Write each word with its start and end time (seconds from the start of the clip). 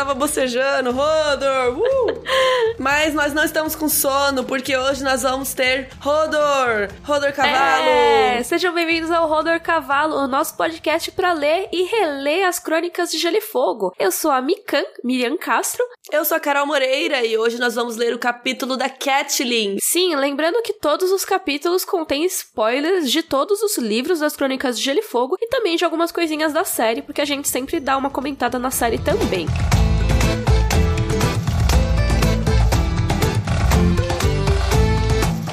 tava 0.00 0.14
bocejando, 0.14 0.92
Rodor! 0.92 1.78
Uh! 1.78 2.22
Mas 2.80 3.12
nós 3.12 3.34
não 3.34 3.44
estamos 3.44 3.74
com 3.74 3.86
sono, 3.86 4.44
porque 4.44 4.74
hoje 4.74 5.04
nós 5.04 5.22
vamos 5.22 5.52
ter 5.52 5.90
Rodor! 6.00 6.88
Rodor 7.04 7.34
Cavalo! 7.34 7.86
É, 7.86 8.42
sejam 8.42 8.72
bem-vindos 8.72 9.10
ao 9.10 9.28
Rodor 9.28 9.60
Cavalo, 9.60 10.16
o 10.16 10.26
nosso 10.26 10.56
podcast 10.56 11.12
para 11.12 11.34
ler 11.34 11.68
e 11.70 11.82
reler 11.82 12.48
as 12.48 12.58
crônicas 12.58 13.10
de 13.10 13.18
Gelo 13.18 13.36
e 13.36 13.42
Fogo. 13.42 13.92
Eu 13.98 14.10
sou 14.10 14.30
a 14.30 14.40
Mikan, 14.40 14.82
Miriam 15.04 15.36
Castro. 15.36 15.84
Eu 16.10 16.24
sou 16.24 16.38
a 16.38 16.40
Carol 16.40 16.66
Moreira 16.66 17.22
e 17.22 17.36
hoje 17.36 17.60
nós 17.60 17.74
vamos 17.74 17.96
ler 17.96 18.14
o 18.14 18.18
capítulo 18.18 18.78
da 18.78 18.88
Catlin. 18.88 19.76
Sim, 19.82 20.16
lembrando 20.16 20.62
que 20.62 20.72
todos 20.72 21.12
os 21.12 21.26
capítulos 21.26 21.84
contêm 21.84 22.24
spoilers 22.24 23.10
de 23.10 23.22
todos 23.22 23.62
os 23.62 23.76
livros 23.76 24.20
das 24.20 24.34
crônicas 24.34 24.78
de 24.78 24.84
Gelo 24.84 25.00
e 25.00 25.02
Fogo 25.02 25.36
e 25.38 25.48
também 25.48 25.76
de 25.76 25.84
algumas 25.84 26.10
coisinhas 26.10 26.54
da 26.54 26.64
série, 26.64 27.02
porque 27.02 27.20
a 27.20 27.26
gente 27.26 27.46
sempre 27.50 27.78
dá 27.78 27.98
uma 27.98 28.08
comentada 28.08 28.58
na 28.58 28.70
série 28.70 28.98
também. 28.98 29.46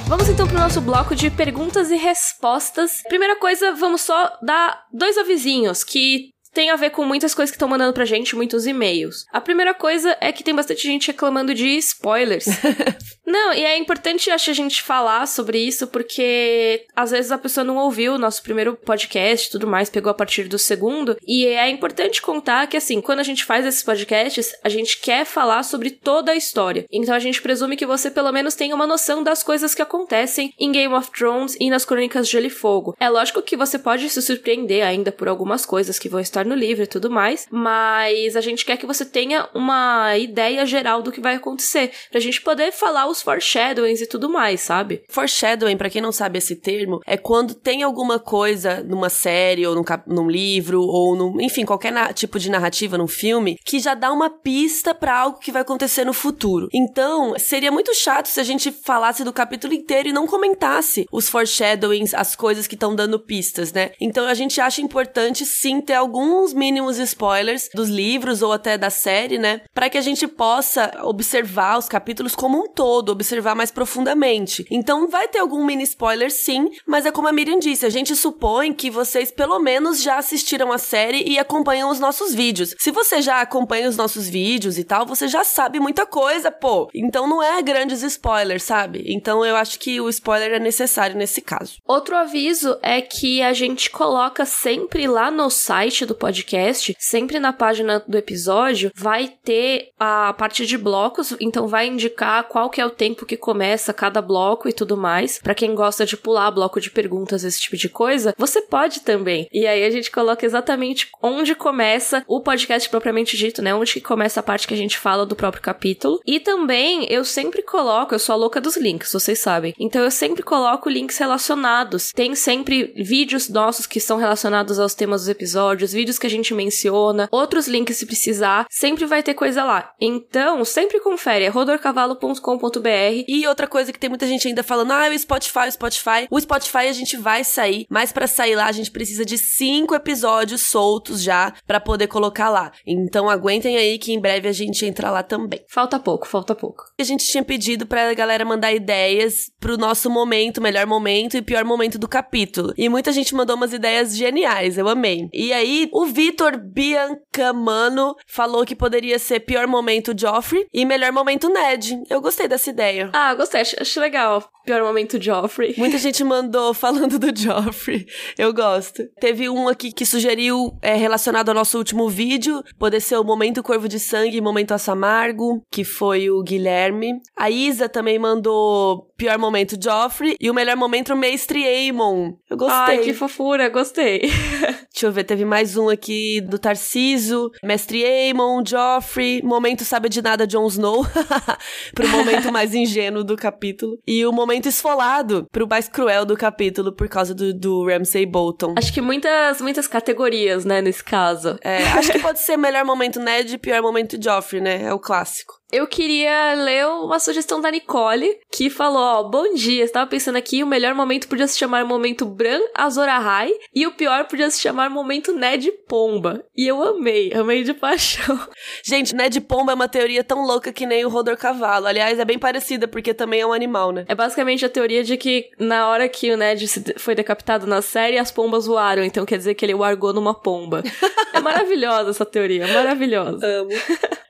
Vamos 0.07 0.29
então 0.29 0.47
pro 0.47 0.57
nosso 0.57 0.79
bloco 0.79 1.13
de 1.13 1.29
perguntas 1.29 1.91
e 1.91 1.97
respostas. 1.97 3.03
Primeira 3.09 3.35
coisa, 3.35 3.73
vamos 3.73 4.01
só 4.01 4.37
dar 4.41 4.85
dois 4.93 5.17
avisinhos 5.17 5.83
que 5.83 6.29
tem 6.57 6.71
a 6.71 6.75
ver 6.75 6.89
com 6.89 7.05
muitas 7.05 7.35
coisas 7.35 7.51
que 7.51 7.55
estão 7.55 7.69
mandando 7.69 7.93
pra 7.93 8.03
gente, 8.03 8.35
muitos 8.35 8.65
e-mails. 8.65 9.27
A 9.31 9.39
primeira 9.39 9.75
coisa 9.75 10.17
é 10.19 10.31
que 10.31 10.43
tem 10.43 10.55
bastante 10.55 10.81
gente 10.81 11.09
reclamando 11.09 11.53
de 11.53 11.67
spoilers. 11.77 12.47
não, 13.23 13.53
e 13.53 13.63
é 13.63 13.77
importante, 13.77 14.31
acho, 14.31 14.49
a 14.49 14.53
gente 14.55 14.81
falar 14.81 15.27
sobre 15.27 15.59
isso, 15.59 15.85
porque 15.85 16.83
às 16.95 17.11
vezes 17.11 17.31
a 17.31 17.37
pessoa 17.37 17.63
não 17.63 17.77
ouviu 17.77 18.15
o 18.15 18.17
nosso 18.17 18.41
primeiro 18.41 18.75
podcast 18.75 19.47
e 19.47 19.51
tudo 19.51 19.67
mais, 19.67 19.87
pegou 19.87 20.09
a 20.09 20.15
partir 20.15 20.47
do 20.47 20.57
segundo. 20.57 21.15
E 21.27 21.45
é 21.45 21.69
importante 21.69 22.23
contar 22.23 22.65
que, 22.65 22.75
assim, 22.75 23.01
quando 23.01 23.19
a 23.19 23.23
gente 23.23 23.45
faz 23.45 23.63
esses 23.63 23.83
podcasts, 23.83 24.55
a 24.63 24.69
gente 24.69 24.97
quer 24.97 25.25
falar 25.25 25.61
sobre 25.61 25.91
toda 25.91 26.31
a 26.31 26.35
história. 26.35 26.87
Então 26.91 27.13
a 27.13 27.19
gente 27.19 27.39
presume 27.39 27.77
que 27.77 27.85
você 27.85 28.09
pelo 28.09 28.31
menos 28.31 28.55
tenha 28.55 28.73
uma 28.73 28.87
noção 28.87 29.21
das 29.21 29.43
coisas 29.43 29.75
que 29.75 29.81
acontecem 29.83 30.51
em 30.59 30.71
Game 30.71 30.95
of 30.95 31.11
Thrones 31.11 31.55
e 31.59 31.69
nas 31.69 31.85
Crônicas 31.85 32.25
de 32.25 32.31
Gelo 32.31 32.47
e 32.47 32.49
Fogo. 32.49 32.95
É 32.99 33.07
lógico 33.07 33.43
que 33.43 33.55
você 33.55 33.77
pode 33.77 34.09
se 34.09 34.23
surpreender 34.23 34.83
ainda 34.83 35.11
por 35.11 35.27
algumas 35.27 35.63
coisas 35.63 35.99
que 35.99 36.09
vão 36.09 36.19
estar 36.19 36.46
no 36.47 36.55
livro 36.55 36.83
e 36.83 36.87
tudo 36.87 37.09
mais, 37.09 37.47
mas 37.51 38.35
a 38.35 38.41
gente 38.41 38.65
quer 38.65 38.77
que 38.77 38.85
você 38.85 39.05
tenha 39.05 39.47
uma 39.53 40.17
ideia 40.17 40.65
geral 40.65 41.01
do 41.01 41.11
que 41.11 41.21
vai 41.21 41.35
acontecer, 41.35 41.91
pra 42.11 42.19
gente 42.19 42.41
poder 42.41 42.71
falar 42.71 43.07
os 43.07 43.21
foreshadowings 43.21 44.01
e 44.01 44.07
tudo 44.07 44.29
mais, 44.29 44.61
sabe? 44.61 45.03
Foreshadowing, 45.09 45.77
pra 45.77 45.89
quem 45.89 46.01
não 46.01 46.11
sabe 46.11 46.37
esse 46.37 46.55
termo, 46.55 47.01
é 47.05 47.17
quando 47.17 47.53
tem 47.53 47.83
alguma 47.83 48.19
coisa 48.19 48.83
numa 48.83 49.09
série 49.09 49.65
ou 49.67 49.75
num, 49.75 49.83
num 50.07 50.29
livro 50.29 50.81
ou 50.81 51.15
num, 51.15 51.41
enfim, 51.41 51.65
qualquer 51.65 52.13
tipo 52.13 52.39
de 52.39 52.49
narrativa 52.49 52.97
num 52.97 53.07
filme 53.07 53.57
que 53.63 53.79
já 53.79 53.93
dá 53.93 54.11
uma 54.11 54.29
pista 54.29 54.93
para 54.93 55.17
algo 55.17 55.39
que 55.39 55.51
vai 55.51 55.61
acontecer 55.61 56.05
no 56.05 56.13
futuro. 56.13 56.69
Então, 56.73 57.33
seria 57.37 57.71
muito 57.71 57.93
chato 57.93 58.27
se 58.27 58.39
a 58.39 58.43
gente 58.43 58.71
falasse 58.71 59.23
do 59.23 59.33
capítulo 59.33 59.73
inteiro 59.73 60.09
e 60.09 60.13
não 60.13 60.27
comentasse 60.27 61.05
os 61.11 61.29
foreshadowings, 61.29 62.13
as 62.13 62.35
coisas 62.35 62.67
que 62.67 62.75
estão 62.75 62.95
dando 62.95 63.19
pistas, 63.19 63.73
né? 63.73 63.91
Então, 63.99 64.25
a 64.25 64.33
gente 64.33 64.61
acha 64.61 64.81
importante 64.81 65.45
sim 65.45 65.81
ter 65.81 65.93
algum 65.93 66.36
alguns 66.37 66.53
mínimos 66.53 66.99
spoilers 66.99 67.67
dos 67.73 67.89
livros 67.89 68.43
ou 68.43 68.53
até 68.53 68.77
da 68.77 68.91
série, 68.91 69.39
né? 69.39 69.61
Para 69.73 69.89
que 69.89 69.97
a 69.97 70.01
gente 70.01 70.27
possa 70.27 70.91
observar 71.03 71.79
os 71.79 71.89
capítulos 71.89 72.35
como 72.35 72.59
um 72.59 72.67
todo, 72.67 73.09
observar 73.09 73.55
mais 73.55 73.71
profundamente. 73.71 74.63
Então 74.69 75.07
vai 75.07 75.27
ter 75.27 75.39
algum 75.39 75.65
mini 75.65 75.83
spoiler 75.83 76.31
sim, 76.31 76.69
mas 76.85 77.07
é 77.07 77.11
como 77.11 77.27
a 77.27 77.33
Miriam 77.33 77.57
disse, 77.57 77.87
a 77.87 77.89
gente 77.89 78.15
supõe 78.15 78.71
que 78.71 78.91
vocês 78.91 79.31
pelo 79.31 79.57
menos 79.57 80.01
já 80.01 80.17
assistiram 80.17 80.71
a 80.71 80.77
série 80.77 81.23
e 81.27 81.39
acompanham 81.39 81.89
os 81.89 81.99
nossos 81.99 82.35
vídeos. 82.35 82.75
Se 82.77 82.91
você 82.91 83.19
já 83.19 83.41
acompanha 83.41 83.89
os 83.89 83.97
nossos 83.97 84.29
vídeos 84.29 84.77
e 84.77 84.83
tal, 84.83 85.07
você 85.07 85.27
já 85.27 85.43
sabe 85.43 85.79
muita 85.79 86.05
coisa, 86.05 86.51
pô. 86.51 86.87
Então 86.93 87.27
não 87.27 87.41
é 87.41 87.59
grandes 87.63 88.03
spoilers, 88.03 88.61
sabe? 88.63 89.03
Então 89.07 89.43
eu 89.43 89.55
acho 89.55 89.79
que 89.79 89.99
o 89.99 90.07
spoiler 90.09 90.53
é 90.53 90.59
necessário 90.59 91.17
nesse 91.17 91.41
caso. 91.41 91.77
Outro 91.83 92.15
aviso 92.15 92.77
é 92.83 93.01
que 93.01 93.41
a 93.41 93.53
gente 93.53 93.89
coloca 93.89 94.45
sempre 94.45 95.07
lá 95.07 95.31
no 95.31 95.49
site 95.49 96.05
do 96.05 96.13
podcast, 96.17 96.95
sempre 96.99 97.39
na 97.39 97.53
página 97.53 98.03
do 98.07 98.17
episódio 98.17 98.91
vai 98.95 99.27
ter 99.27 99.89
a 99.99 100.33
parte 100.33 100.65
de 100.65 100.77
blocos, 100.77 101.35
então 101.39 101.67
vai 101.67 101.87
indicar 101.87 102.43
qual 102.45 102.69
que 102.69 102.81
é 102.81 102.85
o 102.85 102.89
tempo 102.89 103.25
que 103.25 103.37
começa 103.37 103.93
cada 103.93 104.21
bloco 104.21 104.67
e 104.67 104.73
tudo 104.73 104.97
mais. 104.97 105.39
Para 105.39 105.55
quem 105.55 105.75
gosta 105.75 106.05
de 106.05 106.17
pular 106.17 106.51
bloco 106.51 106.81
de 106.81 106.89
perguntas, 106.89 107.43
esse 107.43 107.59
tipo 107.59 107.77
de 107.77 107.89
coisa, 107.89 108.33
você 108.37 108.61
pode 108.61 109.01
também. 109.01 109.47
E 109.51 109.65
aí 109.67 109.83
a 109.83 109.89
gente 109.89 110.11
coloca 110.11 110.45
exatamente 110.45 111.09
onde 111.21 111.55
começa 111.55 112.23
o 112.27 112.41
podcast 112.41 112.89
propriamente 112.89 113.37
dito, 113.37 113.61
né? 113.61 113.73
Onde 113.73 113.93
que 113.93 114.01
começa 114.01 114.39
a 114.39 114.43
parte 114.43 114.67
que 114.67 114.73
a 114.73 114.77
gente 114.77 114.97
fala 114.97 115.25
do 115.25 115.35
próprio 115.35 115.61
capítulo. 115.61 116.19
E 116.25 116.39
também 116.39 117.05
eu 117.09 117.23
sempre 117.23 117.61
coloco, 117.61 118.15
eu 118.15 118.19
sou 118.19 118.33
a 118.33 118.37
louca 118.37 118.61
dos 118.61 118.77
links, 118.77 119.11
vocês 119.11 119.39
sabem. 119.39 119.73
Então 119.79 120.03
eu 120.03 120.11
sempre 120.11 120.43
coloco 120.43 120.89
links 120.89 121.17
relacionados. 121.17 122.11
Tem 122.11 122.33
sempre 122.35 122.93
vídeos 122.95 123.49
nossos 123.49 123.85
que 123.85 123.99
são 123.99 124.17
relacionados 124.17 124.79
aos 124.79 124.95
temas 124.95 125.21
dos 125.21 125.29
episódios, 125.29 125.93
vídeos 125.93 126.06
que 126.17 126.27
a 126.27 126.29
gente 126.29 126.53
menciona, 126.53 127.27
outros 127.31 127.67
links 127.67 127.97
se 127.97 128.05
precisar, 128.05 128.67
sempre 128.69 129.05
vai 129.05 129.23
ter 129.23 129.33
coisa 129.33 129.63
lá. 129.63 129.91
Então, 129.99 130.63
sempre 130.63 130.99
confere, 130.99 131.45
é 131.45 131.49
rodorcavalo.com.br. 131.49 133.23
E 133.27 133.47
outra 133.47 133.67
coisa 133.67 133.91
que 133.91 133.99
tem 133.99 134.09
muita 134.09 134.27
gente 134.27 134.47
ainda 134.47 134.61
falando, 134.61 134.91
ah, 134.91 135.09
o 135.09 135.17
Spotify, 135.17 135.67
o 135.67 135.71
Spotify. 135.71 136.27
O 136.29 136.39
Spotify 136.39 136.87
a 136.89 136.93
gente 136.93 137.17
vai 137.17 137.43
sair, 137.43 137.87
mas 137.89 138.11
para 138.11 138.27
sair 138.27 138.55
lá 138.55 138.67
a 138.67 138.71
gente 138.71 138.91
precisa 138.91 139.25
de 139.25 139.37
cinco 139.37 139.95
episódios 139.95 140.61
soltos 140.61 141.23
já 141.23 141.53
para 141.65 141.79
poder 141.79 142.07
colocar 142.07 142.49
lá. 142.49 142.71
Então 142.85 143.29
aguentem 143.29 143.77
aí 143.77 143.97
que 143.97 144.13
em 144.13 144.19
breve 144.19 144.47
a 144.47 144.51
gente 144.51 144.85
entra 144.85 145.09
lá 145.09 145.23
também. 145.23 145.61
Falta 145.67 145.99
pouco, 145.99 146.27
falta 146.27 146.53
pouco. 146.53 146.83
A 146.99 147.03
gente 147.03 147.25
tinha 147.25 147.43
pedido 147.43 147.85
pra 147.85 148.13
galera 148.13 148.45
mandar 148.45 148.73
ideias 148.73 149.51
pro 149.59 149.77
nosso 149.77 150.09
momento, 150.09 150.61
melhor 150.61 150.85
momento 150.85 151.37
e 151.37 151.41
pior 151.41 151.63
momento 151.63 151.97
do 151.97 152.07
capítulo. 152.07 152.73
E 152.77 152.89
muita 152.89 153.11
gente 153.11 153.33
mandou 153.33 153.55
umas 153.55 153.73
ideias 153.73 154.15
geniais, 154.15 154.77
eu 154.77 154.87
amei. 154.87 155.29
E 155.33 155.53
aí, 155.53 155.89
o 155.97 156.05
Vitor 156.05 156.59
Biancamano 156.59 158.15
falou 158.27 158.63
que 158.63 158.75
poderia 158.75 159.17
ser 159.17 159.39
pior 159.39 159.65
momento 159.65 160.13
Joffrey 160.15 160.67
e 160.71 160.85
melhor 160.85 161.11
momento 161.11 161.49
Ned. 161.49 161.99
Eu 162.07 162.21
gostei 162.21 162.47
dessa 162.47 162.69
ideia. 162.69 163.09
Ah, 163.13 163.33
gostei, 163.33 163.61
acho, 163.61 163.99
legal. 163.99 164.47
Pior 164.63 164.83
momento 164.83 165.19
Joffrey. 165.19 165.73
Muita 165.79 165.97
gente 165.97 166.23
mandou 166.23 166.71
falando 166.71 167.17
do 167.17 167.35
Joffrey. 167.35 168.05
Eu 168.37 168.53
gosto. 168.53 169.07
Teve 169.19 169.49
um 169.49 169.67
aqui 169.67 169.91
que 169.91 170.05
sugeriu 170.05 170.77
é, 170.83 170.93
relacionado 170.93 171.49
ao 171.49 171.55
nosso 171.55 171.79
último 171.79 172.07
vídeo, 172.07 172.63
poder 172.77 172.99
ser 172.99 173.17
o 173.17 173.23
momento 173.23 173.63
Corvo 173.63 173.87
de 173.87 173.99
Sangue 173.99 174.37
e 174.37 174.41
momento 174.41 174.75
Assamargo, 174.75 175.63
que 175.71 175.83
foi 175.83 176.29
o 176.29 176.43
Guilherme. 176.43 177.13
A 177.35 177.49
Isa 177.49 177.89
também 177.89 178.19
mandou 178.19 179.06
pior 179.17 179.37
momento 179.37 179.75
Joffrey 179.81 180.35
e 180.39 180.49
o 180.49 180.53
melhor 180.53 180.77
momento 180.77 181.15
Mestre 181.15 181.65
Aemon. 181.65 182.33
Eu 182.49 182.55
gostei. 182.55 182.97
Ai, 182.97 182.97
que 182.99 183.13
fofura, 183.13 183.67
gostei. 183.67 184.21
Deixa 184.93 185.07
eu 185.07 185.11
ver, 185.11 185.23
teve 185.23 185.43
mais 185.43 185.75
um 185.77 185.89
aqui 185.89 186.41
do 186.41 186.57
Tarciso, 186.57 187.51
Mestre 187.63 188.03
Aemon, 188.03 188.63
Joffrey, 188.65 189.41
momento 189.43 189.83
sabe 189.83 190.09
de 190.09 190.21
nada 190.21 190.47
Jon 190.47 190.65
Snow, 190.67 191.05
pro 191.93 192.07
momento 192.09 192.51
mais 192.51 192.73
ingênuo 192.75 193.23
do 193.23 193.35
capítulo, 193.35 193.97
e 194.07 194.25
o 194.25 194.31
momento 194.31 194.67
esfolado 194.67 195.47
pro 195.51 195.67
mais 195.67 195.87
cruel 195.87 196.25
do 196.25 196.35
capítulo 196.35 196.91
por 196.91 197.07
causa 197.07 197.35
do, 197.35 197.53
do 197.53 197.85
Ramsay 197.85 198.25
Bolton. 198.25 198.73
Acho 198.77 198.93
que 198.93 199.01
muitas, 199.01 199.61
muitas 199.61 199.87
categorias, 199.87 200.65
né, 200.65 200.81
nesse 200.81 201.03
caso. 201.03 201.57
É, 201.63 201.83
acho 201.89 202.11
que 202.11 202.19
pode 202.19 202.39
ser 202.39 202.57
melhor 202.57 202.85
momento 202.85 203.19
Ned 203.19 203.53
e 203.53 203.57
pior 203.57 203.81
momento 203.81 204.21
Joffrey, 204.21 204.61
né, 204.61 204.83
é 204.83 204.93
o 204.93 204.99
clássico. 204.99 205.57
Eu 205.69 205.85
queria 205.85 206.53
ler 206.53 206.87
uma 206.87 207.19
sugestão 207.19 207.59
da 207.59 207.69
Nicole, 207.69 208.39
que 208.49 208.69
falou, 208.69 209.01
ó, 209.01 209.23
bom 209.23 209.53
dia, 209.53 209.83
estava 209.83 210.09
pensando 210.09 210.37
aqui, 210.37 210.63
o 210.63 210.67
melhor 210.67 210.95
momento 210.95 211.27
podia 211.27 211.45
se 211.45 211.57
chamar 211.57 211.83
momento 211.83 212.25
Bran 212.25 212.61
Azor 212.73 213.09
Ahai, 213.09 213.51
e 213.75 213.85
o 213.85 213.91
pior 213.91 214.25
podia 214.27 214.49
se 214.49 214.61
chamar 214.61 214.89
momento 214.89 215.33
Ned 215.33 215.69
Pomba. 215.85 216.41
E 216.55 216.65
eu 216.65 216.81
amei, 216.81 217.33
amei 217.33 217.63
de 217.63 217.73
paixão. 217.75 218.39
Gente, 218.81 219.13
Ned 219.13 219.41
Pomba 219.41 219.73
é 219.73 219.75
uma 219.75 219.89
teoria 219.89 220.23
tão 220.23 220.45
louca 220.45 220.71
que 220.71 220.85
nem 220.85 221.05
o 221.05 221.09
Rodor 221.09 221.35
Cavalo. 221.35 221.85
Aliás, 221.85 222.17
é 222.17 222.23
bem 222.23 222.39
parecida, 222.39 222.87
porque 222.87 223.13
também 223.13 223.41
é 223.41 223.45
um 223.45 223.51
animal, 223.51 223.91
né? 223.91 224.05
É 224.07 224.15
basicamente 224.15 224.65
a 224.65 224.69
teoria 224.69 225.03
de 225.03 225.17
que 225.17 225.49
na 225.59 225.89
hora 225.89 226.07
que 226.07 226.31
o 226.31 226.37
Ned 226.37 226.65
foi 226.97 227.13
decapitado 227.13 227.67
na 227.67 227.81
série, 227.81 228.17
as 228.17 228.31
pombas 228.31 228.65
voaram, 228.67 229.03
então 229.03 229.25
quer 229.25 229.37
dizer 229.37 229.53
que 229.53 229.65
ele 229.65 229.73
largou 229.73 230.13
numa 230.13 230.33
pomba. 230.33 230.81
é 231.33 231.41
maravilhosa 231.41 232.11
essa 232.11 232.25
teoria, 232.25 232.65
maravilhosa. 232.67 233.45
Amo. 233.45 233.69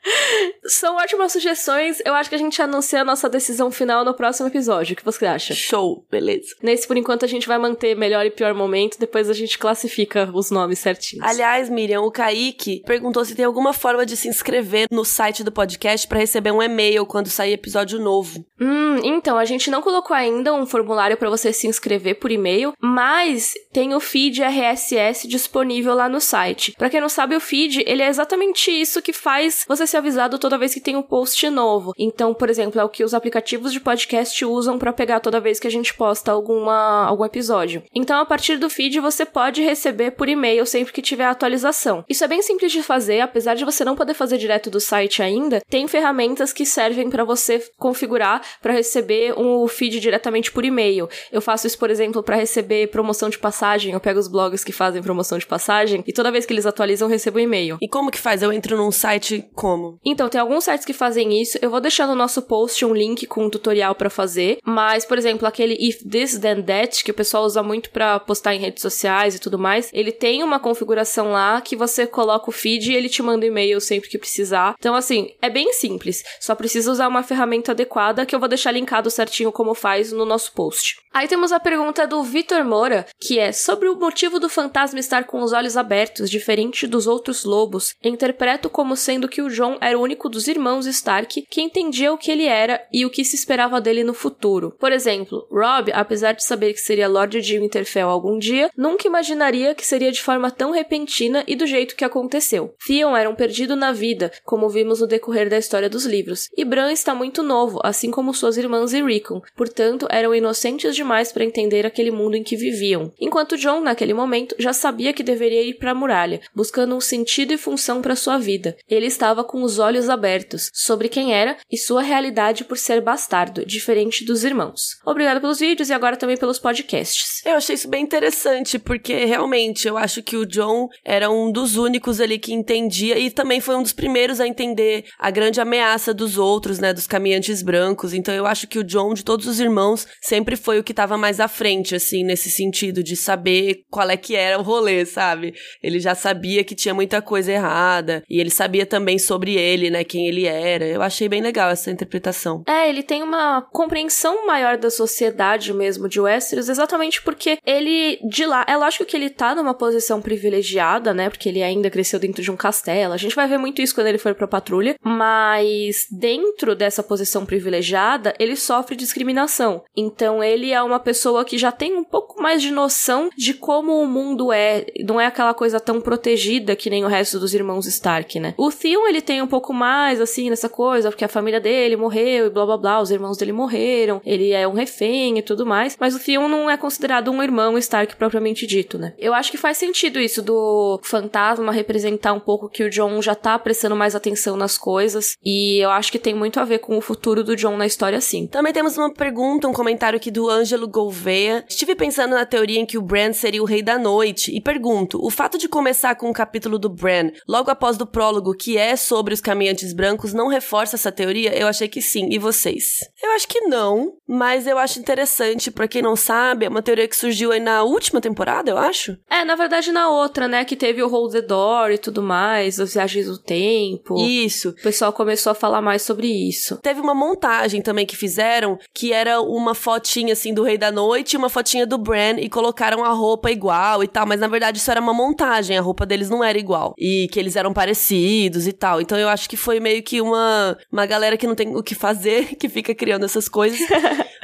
São 0.65 0.95
ótimas 0.97 1.31
sugestões. 1.31 2.01
Eu 2.05 2.13
acho 2.13 2.29
que 2.29 2.35
a 2.35 2.39
gente 2.39 2.61
anuncia 2.61 3.01
a 3.01 3.05
nossa 3.05 3.29
decisão 3.29 3.71
final 3.71 4.03
no 4.03 4.13
próximo 4.13 4.47
episódio. 4.47 4.93
O 4.93 4.95
que 4.95 5.05
você 5.05 5.25
acha? 5.25 5.53
Show, 5.53 6.05
beleza. 6.09 6.55
Nesse, 6.61 6.87
por 6.87 6.97
enquanto, 6.97 7.25
a 7.25 7.27
gente 7.27 7.47
vai 7.47 7.57
manter 7.57 7.95
melhor 7.95 8.25
e 8.25 8.31
pior 8.31 8.53
momento. 8.53 8.99
Depois 8.99 9.29
a 9.29 9.33
gente 9.33 9.57
classifica 9.57 10.29
os 10.33 10.51
nomes 10.51 10.79
certinhos. 10.79 11.25
Aliás, 11.25 11.69
Miriam, 11.69 12.01
o 12.01 12.11
Kaique 12.11 12.81
perguntou 12.85 13.23
se 13.23 13.35
tem 13.35 13.45
alguma 13.45 13.73
forma 13.73 14.05
de 14.05 14.17
se 14.17 14.27
inscrever 14.27 14.87
no 14.91 15.05
site 15.05 15.43
do 15.43 15.51
podcast 15.51 16.07
para 16.07 16.19
receber 16.19 16.51
um 16.51 16.61
e-mail 16.61 17.05
quando 17.05 17.29
sair 17.29 17.53
episódio 17.53 17.99
novo. 17.99 18.45
Hum, 18.59 18.99
então, 19.03 19.37
a 19.37 19.45
gente 19.45 19.69
não 19.69 19.81
colocou 19.81 20.15
ainda 20.15 20.53
um 20.53 20.65
formulário 20.65 21.17
para 21.17 21.29
você 21.29 21.53
se 21.53 21.67
inscrever 21.67 22.15
por 22.15 22.31
e-mail, 22.31 22.73
mas 22.81 23.53
tem 23.71 23.93
o 23.93 23.99
feed 23.99 24.41
RSS 24.41 25.27
disponível 25.27 25.93
lá 25.93 26.09
no 26.09 26.19
site. 26.19 26.73
Para 26.77 26.89
quem 26.89 27.01
não 27.01 27.09
sabe, 27.09 27.35
o 27.35 27.39
feed, 27.39 27.83
ele 27.85 28.01
é 28.01 28.07
exatamente 28.07 28.71
isso 28.71 29.01
que 29.01 29.13
faz 29.13 29.63
você 29.67 29.85
ser 29.85 29.96
ser 29.97 30.07
avisado 30.07 30.37
toda 30.37 30.57
vez 30.57 30.73
que 30.73 30.79
tem 30.79 30.95
um 30.95 31.01
post 31.01 31.49
novo. 31.49 31.93
Então, 31.97 32.33
por 32.33 32.49
exemplo, 32.49 32.79
é 32.79 32.83
o 32.83 32.89
que 32.89 33.03
os 33.03 33.13
aplicativos 33.13 33.73
de 33.73 33.79
podcast 33.79 34.45
usam 34.45 34.77
para 34.77 34.93
pegar 34.93 35.19
toda 35.19 35.39
vez 35.39 35.59
que 35.59 35.67
a 35.67 35.71
gente 35.71 35.93
posta 35.93 36.31
alguma, 36.31 37.05
algum 37.05 37.25
episódio. 37.25 37.83
Então, 37.93 38.19
a 38.19 38.25
partir 38.25 38.57
do 38.57 38.69
feed, 38.69 38.99
você 38.99 39.25
pode 39.25 39.61
receber 39.61 40.11
por 40.11 40.29
e-mail 40.29 40.65
sempre 40.65 40.93
que 40.93 41.01
tiver 41.01 41.25
atualização. 41.25 42.03
Isso 42.07 42.23
é 42.23 42.27
bem 42.27 42.41
simples 42.41 42.71
de 42.71 42.83
fazer, 42.83 43.21
apesar 43.21 43.55
de 43.55 43.65
você 43.65 43.83
não 43.83 43.95
poder 43.95 44.13
fazer 44.13 44.37
direto 44.37 44.69
do 44.69 44.79
site 44.79 45.21
ainda, 45.21 45.61
tem 45.69 45.87
ferramentas 45.87 46.53
que 46.53 46.65
servem 46.65 47.09
para 47.09 47.23
você 47.23 47.63
configurar 47.77 48.41
para 48.61 48.73
receber 48.73 49.33
um 49.37 49.67
feed 49.67 49.99
diretamente 49.99 50.51
por 50.51 50.63
e-mail. 50.63 51.09
Eu 51.31 51.41
faço 51.41 51.67
isso, 51.67 51.77
por 51.77 51.89
exemplo, 51.89 52.21
para 52.21 52.35
receber 52.35 52.87
promoção 52.87 53.29
de 53.29 53.39
passagem. 53.39 53.93
Eu 53.93 53.99
pego 53.99 54.19
os 54.19 54.27
blogs 54.27 54.63
que 54.63 54.71
fazem 54.71 55.01
promoção 55.01 55.37
de 55.37 55.47
passagem 55.47 56.03
e 56.05 56.13
toda 56.13 56.31
vez 56.31 56.45
que 56.45 56.53
eles 56.53 56.65
atualizam, 56.65 57.07
eu 57.07 57.11
recebo 57.11 57.37
um 57.37 57.41
e-mail. 57.41 57.77
E 57.81 57.87
como 57.87 58.11
que 58.11 58.19
faz? 58.19 58.43
Eu 58.43 58.51
entro 58.51 58.77
num 58.77 58.91
site 58.91 59.45
como? 59.55 59.86
Então, 60.03 60.29
tem 60.29 60.39
alguns 60.39 60.63
sites 60.63 60.85
que 60.85 60.93
fazem 60.93 61.41
isso. 61.41 61.57
Eu 61.61 61.69
vou 61.69 61.81
deixar 61.81 62.07
no 62.07 62.15
nosso 62.15 62.41
post 62.41 62.83
um 62.85 62.93
link 62.93 63.25
com 63.27 63.45
um 63.45 63.49
tutorial 63.49 63.95
para 63.95 64.09
fazer. 64.09 64.59
Mas, 64.65 65.05
por 65.05 65.17
exemplo, 65.17 65.47
aquele 65.47 65.75
If 65.79 66.03
This 66.03 66.37
Then 66.39 66.63
That, 66.63 67.03
que 67.03 67.11
o 67.11 67.13
pessoal 67.13 67.43
usa 67.43 67.61
muito 67.63 67.89
para 67.89 68.19
postar 68.19 68.55
em 68.55 68.59
redes 68.59 68.81
sociais 68.81 69.35
e 69.35 69.39
tudo 69.39 69.59
mais, 69.59 69.89
ele 69.93 70.11
tem 70.11 70.43
uma 70.43 70.59
configuração 70.59 71.31
lá 71.31 71.61
que 71.61 71.75
você 71.75 72.05
coloca 72.07 72.49
o 72.49 72.53
feed 72.53 72.91
e 72.91 72.95
ele 72.95 73.09
te 73.09 73.21
manda 73.21 73.45
e-mail 73.45 73.79
sempre 73.79 74.09
que 74.09 74.17
precisar. 74.17 74.75
Então, 74.77 74.95
assim, 74.95 75.31
é 75.41 75.49
bem 75.49 75.73
simples. 75.73 76.23
Só 76.39 76.55
precisa 76.55 76.91
usar 76.91 77.07
uma 77.07 77.23
ferramenta 77.23 77.71
adequada 77.71 78.25
que 78.25 78.35
eu 78.35 78.39
vou 78.39 78.49
deixar 78.49 78.71
linkado 78.71 79.09
certinho 79.09 79.51
como 79.51 79.73
faz 79.73 80.11
no 80.11 80.25
nosso 80.25 80.53
post. 80.53 80.97
Aí 81.17 81.27
temos 81.27 81.51
a 81.51 81.59
pergunta 81.59 82.05
do 82.05 82.21
Vitor 82.21 82.63
Moura, 82.63 83.07
que 83.19 83.39
é 83.39 83.51
sobre 83.51 83.89
o 83.89 83.95
motivo 83.95 84.39
do 84.39 84.47
fantasma 84.47 84.99
estar 84.99 85.23
com 85.23 85.41
os 85.41 85.51
olhos 85.51 85.75
abertos, 85.75 86.29
diferente 86.29 86.85
dos 86.85 87.07
outros 87.07 87.43
lobos. 87.43 87.95
Interpreto 88.03 88.69
como 88.69 88.95
sendo 88.95 89.27
que 89.27 89.41
o 89.41 89.49
John 89.49 89.79
era 89.81 89.97
o 89.97 90.01
único 90.03 90.29
dos 90.29 90.47
irmãos 90.47 90.85
Stark 90.85 91.47
que 91.49 91.59
entendia 91.59 92.13
o 92.13 92.19
que 92.19 92.29
ele 92.29 92.45
era 92.45 92.85
e 92.93 93.03
o 93.03 93.09
que 93.09 93.25
se 93.25 93.35
esperava 93.35 93.81
dele 93.81 94.03
no 94.03 94.13
futuro. 94.13 94.75
Por 94.79 94.91
exemplo, 94.91 95.47
Rob, 95.49 95.91
apesar 95.91 96.33
de 96.33 96.43
saber 96.43 96.73
que 96.73 96.81
seria 96.81 97.07
Lord 97.07 97.41
de 97.41 97.57
Winterfell 97.57 98.09
algum 98.09 98.37
dia, 98.37 98.69
nunca 98.77 99.07
imaginaria 99.07 99.73
que 99.73 99.87
seria 99.87 100.11
de 100.11 100.21
forma 100.21 100.51
tão 100.51 100.69
repentina 100.69 101.43
e 101.47 101.55
do 101.55 101.65
jeito 101.65 101.95
que 101.95 102.05
aconteceu. 102.05 102.75
Theon 102.85 103.17
era 103.17 103.27
um 103.27 103.33
perdido 103.33 103.75
na 103.75 103.91
vida, 103.91 104.31
como 104.43 104.69
vimos 104.69 105.01
no 105.01 105.07
decorrer 105.07 105.49
da 105.49 105.57
história 105.57 105.89
dos 105.89 106.05
livros, 106.05 106.47
e 106.55 106.63
Bran 106.63 106.91
está 106.91 107.15
muito 107.15 107.41
novo, 107.41 107.79
assim 107.83 108.11
como 108.11 108.35
suas 108.35 108.55
irmãs 108.55 108.93
e 108.93 109.01
Rickon, 109.01 109.41
portanto 109.55 110.07
eram 110.11 110.35
inocentes 110.35 110.95
demais 111.07 111.31
para 111.31 111.45
entender 111.45 111.85
aquele 111.85 112.11
mundo 112.11 112.35
em 112.35 112.43
que 112.43 112.57
viviam. 112.57 113.13
Enquanto 113.19 113.57
John, 113.57 113.79
naquele 113.79 114.13
momento, 114.13 114.53
já 114.59 114.73
sabia 114.73 115.13
que 115.13 115.23
deveria 115.23 115.63
ir 115.63 115.75
para 115.75 115.91
a 115.91 115.95
muralha, 115.95 116.41
buscando 116.53 116.93
um 116.93 116.99
sentido 116.99 117.53
e 117.53 117.57
função 117.57 118.01
para 118.01 118.15
sua 118.15 118.37
vida. 118.37 118.75
Ele 118.89 119.05
estava 119.05 119.41
com 119.41 119.63
os 119.63 119.79
olhos 119.79 120.09
abertos 120.09 120.69
sobre 120.73 121.07
quem 121.07 121.33
era 121.33 121.55
e 121.71 121.77
sua 121.77 122.01
realidade 122.01 122.65
por 122.65 122.77
ser 122.77 122.99
bastardo, 122.99 123.65
diferente 123.65 124.25
dos 124.25 124.43
irmãos. 124.43 124.97
Obrigado 125.05 125.39
pelos 125.39 125.59
vídeos 125.59 125.89
e 125.89 125.93
agora 125.93 126.17
também 126.17 126.35
pelos 126.35 126.59
podcasts. 126.59 127.36
Eu 127.45 127.55
achei 127.55 127.75
isso 127.75 127.89
bem 127.89 128.03
interessante, 128.03 128.79
porque 128.79 129.25
realmente 129.25 129.87
eu 129.87 129.97
acho 129.97 130.21
que 130.23 130.35
o 130.35 130.45
John 130.45 130.89
era 131.03 131.29
um 131.29 131.51
dos 131.51 131.77
únicos 131.77 132.19
ali 132.19 132.37
que 132.39 132.53
entendia 132.53 133.17
e 133.17 133.29
também 133.29 133.59
foi 133.59 133.75
um 133.75 133.83
dos 133.83 133.93
primeiros 133.93 134.39
a 134.39 134.47
entender 134.47 135.05
a 135.19 135.29
grande 135.29 135.61
ameaça 135.61 136.13
dos 136.13 136.37
outros, 136.37 136.79
né, 136.79 136.93
dos 136.93 137.07
caminhantes 137.07 137.61
brancos. 137.61 138.13
Então 138.13 138.33
eu 138.33 138.45
acho 138.45 138.67
que 138.67 138.79
o 138.79 138.83
John, 138.83 139.13
de 139.13 139.23
todos 139.23 139.47
os 139.47 139.59
irmãos, 139.59 140.07
sempre 140.21 140.55
foi 140.55 140.79
o 140.79 140.83
que 140.83 140.91
estava 140.91 141.17
mais 141.17 141.39
à 141.39 141.47
frente, 141.47 141.95
assim, 141.95 142.23
nesse 142.23 142.49
sentido 142.49 143.03
de 143.03 143.15
saber 143.15 143.83
qual 143.89 144.09
é 144.09 144.17
que 144.17 144.35
era 144.35 144.57
o 144.57 144.63
rolê, 144.63 145.05
sabe? 145.05 145.53
Ele 145.81 145.99
já 145.99 146.15
sabia 146.15 146.63
que 146.63 146.75
tinha 146.75 146.93
muita 146.93 147.21
coisa 147.21 147.51
errada 147.51 148.23
e 148.29 148.39
ele 148.39 148.49
sabia 148.49 148.85
também 148.85 149.19
sobre 149.19 149.55
ele, 149.55 149.89
né, 149.89 150.03
quem 150.03 150.27
ele 150.27 150.45
era. 150.45 150.85
Eu 150.85 151.01
achei 151.01 151.29
bem 151.29 151.41
legal 151.41 151.69
essa 151.69 151.91
interpretação. 151.91 152.63
É, 152.67 152.89
ele 152.89 153.03
tem 153.03 153.23
uma 153.23 153.61
compreensão 153.61 154.45
maior 154.45 154.77
da 154.77 154.89
sociedade 154.89 155.73
mesmo 155.73 156.07
de 156.09 156.19
Westeros, 156.19 156.69
exatamente 156.69 157.21
porque 157.27 157.57
ele 157.65 158.17
de 158.23 158.45
lá, 158.45 158.63
é 158.69 158.77
lógico 158.77 159.03
que 159.03 159.17
ele 159.17 159.29
tá 159.29 159.53
numa 159.53 159.73
posição 159.73 160.21
privilegiada, 160.21 161.13
né, 161.13 161.29
porque 161.29 161.49
ele 161.49 161.61
ainda 161.61 161.89
cresceu 161.89 162.17
dentro 162.17 162.41
de 162.41 162.49
um 162.49 162.55
castelo. 162.55 163.11
A 163.11 163.17
gente 163.17 163.35
vai 163.35 163.45
ver 163.49 163.57
muito 163.57 163.81
isso 163.81 163.93
quando 163.93 164.07
ele 164.07 164.17
for 164.17 164.33
pra 164.33 164.47
patrulha, 164.47 164.95
mas 165.03 166.07
dentro 166.09 166.73
dessa 166.73 167.03
posição 167.03 167.45
privilegiada, 167.45 168.33
ele 168.39 168.55
sofre 168.55 168.95
discriminação. 168.95 169.83
Então 169.93 170.41
ele 170.41 170.71
é 170.71 170.81
uma 170.81 171.01
pessoa 171.01 171.43
que 171.43 171.57
já 171.57 171.69
tem 171.69 171.97
um 171.97 172.03
pouco 172.05 172.41
mais 172.41 172.61
de 172.61 172.71
noção 172.71 173.29
de 173.35 173.53
como 173.53 174.01
o 174.01 174.07
mundo 174.07 174.53
é, 174.53 174.85
não 175.03 175.19
é 175.19 175.25
aquela 175.25 175.53
coisa 175.53 175.81
tão 175.81 175.99
protegida 175.99 176.77
que 176.77 176.89
nem 176.89 177.03
o 177.03 177.09
resto 177.09 177.37
dos 177.37 177.53
irmãos 177.53 177.87
Stark, 177.87 178.39
né? 178.39 178.53
O 178.57 178.71
Theon, 178.71 179.05
ele 179.05 179.21
tem 179.21 179.41
um 179.41 179.47
pouco 179.47 179.73
mais, 179.73 180.21
assim, 180.21 180.49
nessa 180.49 180.69
coisa, 180.69 181.09
porque 181.09 181.25
a 181.25 181.27
família 181.27 181.59
dele 181.59 181.97
morreu 181.97 182.45
e 182.45 182.49
blá 182.49 182.65
blá 182.65 182.77
blá, 182.77 183.01
os 183.01 183.11
irmãos 183.11 183.35
dele 183.35 183.51
morreram, 183.51 184.21
ele 184.25 184.51
é 184.51 184.65
um 184.65 184.73
refém 184.73 185.37
e 185.37 185.41
tudo 185.41 185.65
mais, 185.65 185.97
mas 185.99 186.15
o 186.15 186.19
Theon 186.19 186.47
não 186.47 186.69
é 186.69 186.77
considerado 186.77 187.16
um 187.31 187.41
irmão 187.41 187.77
Stark 187.77 188.15
propriamente 188.15 188.67
dito, 188.67 188.97
né? 188.97 189.13
Eu 189.17 189.33
acho 189.33 189.51
que 189.51 189.57
faz 189.57 189.77
sentido 189.77 190.19
isso 190.19 190.41
do 190.41 190.99
fantasma 191.03 191.71
representar 191.71 192.33
um 192.33 192.39
pouco 192.39 192.69
que 192.69 192.83
o 192.83 192.89
John 192.89 193.21
já 193.21 193.35
tá 193.35 193.57
prestando 193.57 193.95
mais 193.95 194.15
atenção 194.15 194.55
nas 194.55 194.77
coisas, 194.77 195.35
e 195.43 195.79
eu 195.83 195.89
acho 195.89 196.11
que 196.11 196.19
tem 196.19 196.33
muito 196.33 196.59
a 196.59 196.65
ver 196.65 196.79
com 196.79 196.97
o 196.97 197.01
futuro 197.01 197.43
do 197.43 197.55
John 197.55 197.77
na 197.77 197.85
história, 197.85 198.21
sim. 198.21 198.47
Também 198.47 198.73
temos 198.73 198.97
uma 198.97 199.13
pergunta, 199.13 199.67
um 199.67 199.73
comentário 199.73 200.17
aqui 200.17 200.31
do 200.31 200.49
Ângelo 200.49 200.87
Gouveia. 200.87 201.65
Estive 201.67 201.95
pensando 201.95 202.35
na 202.35 202.45
teoria 202.45 202.79
em 202.79 202.85
que 202.85 202.97
o 202.97 203.01
Bran 203.01 203.33
seria 203.33 203.61
o 203.61 203.65
rei 203.65 203.81
da 203.81 203.97
noite, 203.97 204.55
e 204.55 204.61
pergunto, 204.61 205.19
o 205.23 205.29
fato 205.29 205.57
de 205.57 205.67
começar 205.67 206.15
com 206.15 206.27
o 206.27 206.29
um 206.29 206.33
capítulo 206.33 206.77
do 206.77 206.89
Bran, 206.89 207.31
logo 207.47 207.71
após 207.71 207.97
do 207.97 208.05
prólogo, 208.05 208.53
que 208.53 208.77
é 208.77 208.95
sobre 208.95 209.33
os 209.33 209.41
caminhantes 209.41 209.93
brancos, 209.93 210.33
não 210.33 210.47
reforça 210.47 210.95
essa 210.95 211.11
teoria? 211.11 211.57
Eu 211.57 211.67
achei 211.67 211.87
que 211.87 212.01
sim. 212.01 212.27
E 212.29 212.37
vocês? 212.37 212.99
Eu 213.21 213.31
acho 213.31 213.47
que 213.47 213.61
não, 213.61 214.13
mas 214.27 214.67
eu 214.67 214.77
acho 214.77 214.99
interessante. 214.99 215.71
Pra 215.71 215.87
quem 215.87 216.01
não 216.01 216.15
sabe, 216.15 216.65
é 216.65 216.69
uma 216.69 216.81
teoria 216.81 217.06
que 217.07 217.15
surgiu 217.15 217.51
aí 217.51 217.59
na 217.59 217.83
última 217.83 218.21
temporada, 218.21 218.71
eu 218.71 218.77
acho. 218.77 219.17
É, 219.29 219.43
na 219.45 219.55
verdade 219.55 219.91
na 219.91 220.09
outra, 220.09 220.47
né, 220.47 220.65
que 220.65 220.75
teve 220.75 221.01
o 221.01 221.07
Hold 221.07 221.31
the 221.31 221.41
Door 221.41 221.91
e 221.91 221.97
tudo 221.97 222.21
mais, 222.21 222.79
as 222.79 222.93
viagens 222.93 223.27
do 223.27 223.37
tempo. 223.37 224.17
Isso. 224.19 224.69
O 224.69 224.81
pessoal 224.81 225.13
começou 225.13 225.51
a 225.51 225.55
falar 225.55 225.81
mais 225.81 226.01
sobre 226.01 226.27
isso. 226.27 226.77
Teve 226.77 226.99
uma 226.99 227.15
montagem 227.15 227.81
também 227.81 228.05
que 228.05 228.15
fizeram, 228.15 228.77
que 228.93 229.13
era 229.13 229.41
uma 229.41 229.73
fotinha 229.73 230.33
assim 230.33 230.53
do 230.53 230.63
Rei 230.63 230.77
da 230.77 230.91
Noite 230.91 231.33
e 231.33 231.37
uma 231.37 231.49
fotinha 231.49 231.85
do 231.85 231.97
Bran 231.97 232.37
e 232.39 232.49
colocaram 232.49 233.03
a 233.03 233.09
roupa 233.09 233.51
igual 233.51 234.03
e 234.03 234.07
tal, 234.07 234.25
mas 234.25 234.39
na 234.39 234.47
verdade 234.47 234.77
isso 234.77 234.91
era 234.91 235.01
uma 235.01 235.13
montagem, 235.13 235.77
a 235.77 235.81
roupa 235.81 236.05
deles 236.05 236.29
não 236.29 236.43
era 236.43 236.57
igual. 236.57 236.93
E 236.97 237.27
que 237.31 237.39
eles 237.39 237.55
eram 237.55 237.73
parecidos 237.73 238.67
e 238.67 238.73
tal. 238.73 239.01
Então 239.01 239.17
eu 239.17 239.29
acho 239.29 239.49
que 239.49 239.57
foi 239.57 239.79
meio 239.79 240.01
que 240.03 240.21
uma, 240.21 240.77
uma 240.91 241.05
galera 241.05 241.37
que 241.37 241.47
não 241.47 241.55
tem 241.55 241.75
o 241.75 241.83
que 241.83 241.95
fazer, 241.95 242.55
que 242.59 242.69
fica 242.69 242.93
criando 242.93 243.25
essas 243.25 243.47
coisas. 243.47 243.79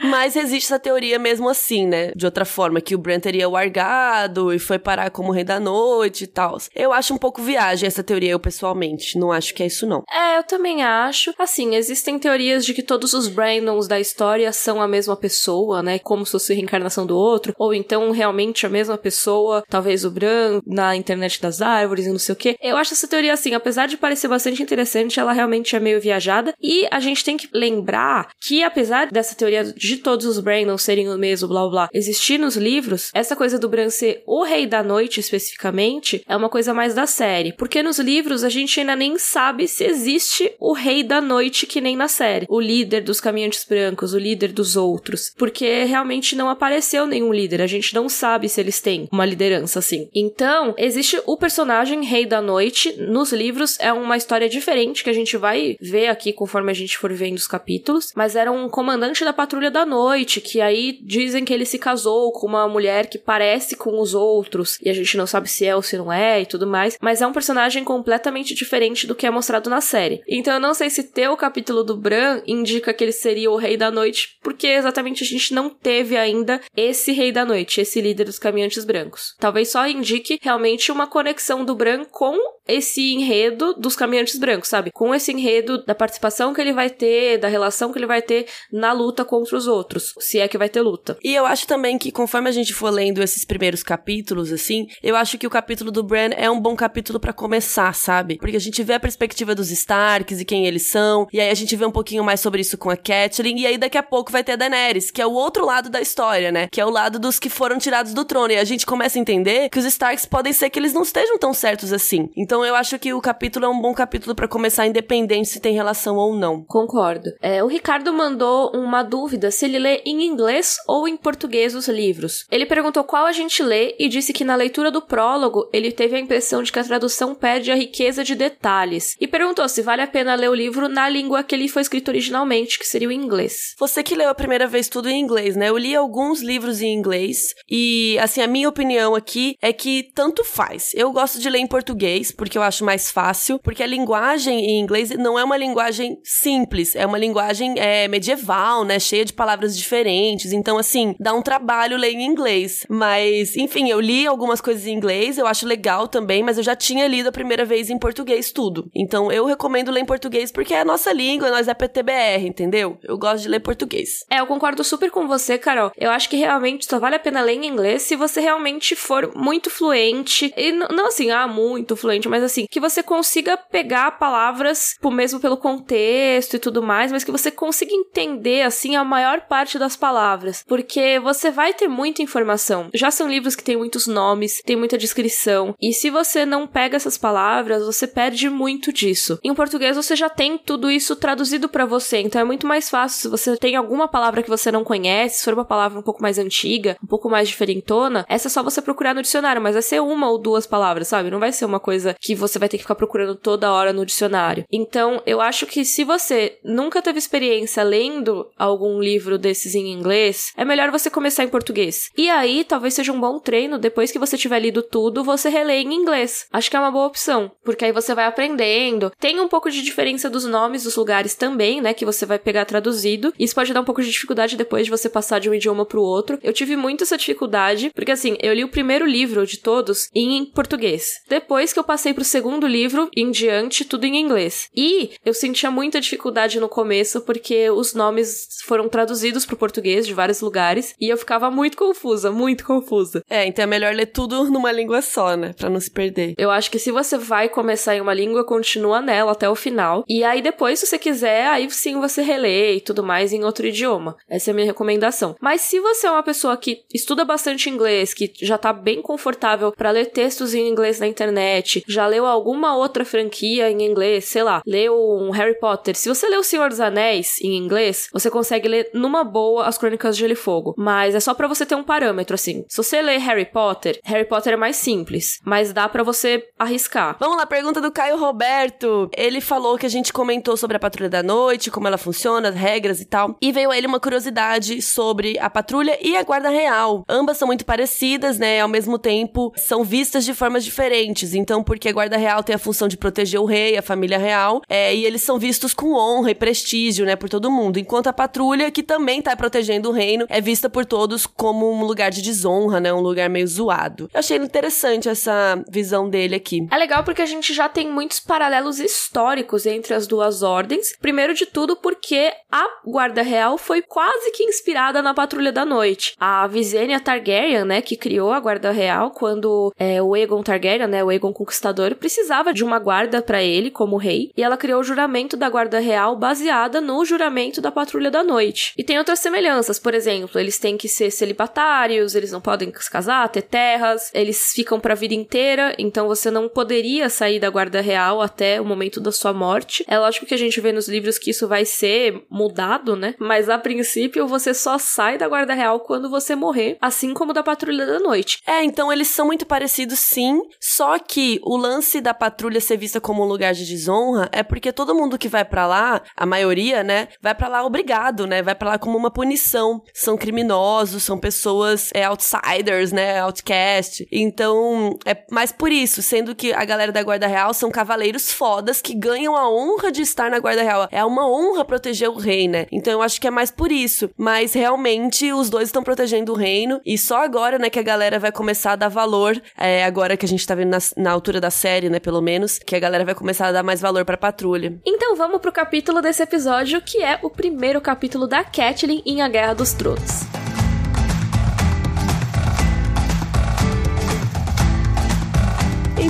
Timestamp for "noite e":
5.59-6.27, 328.23-328.82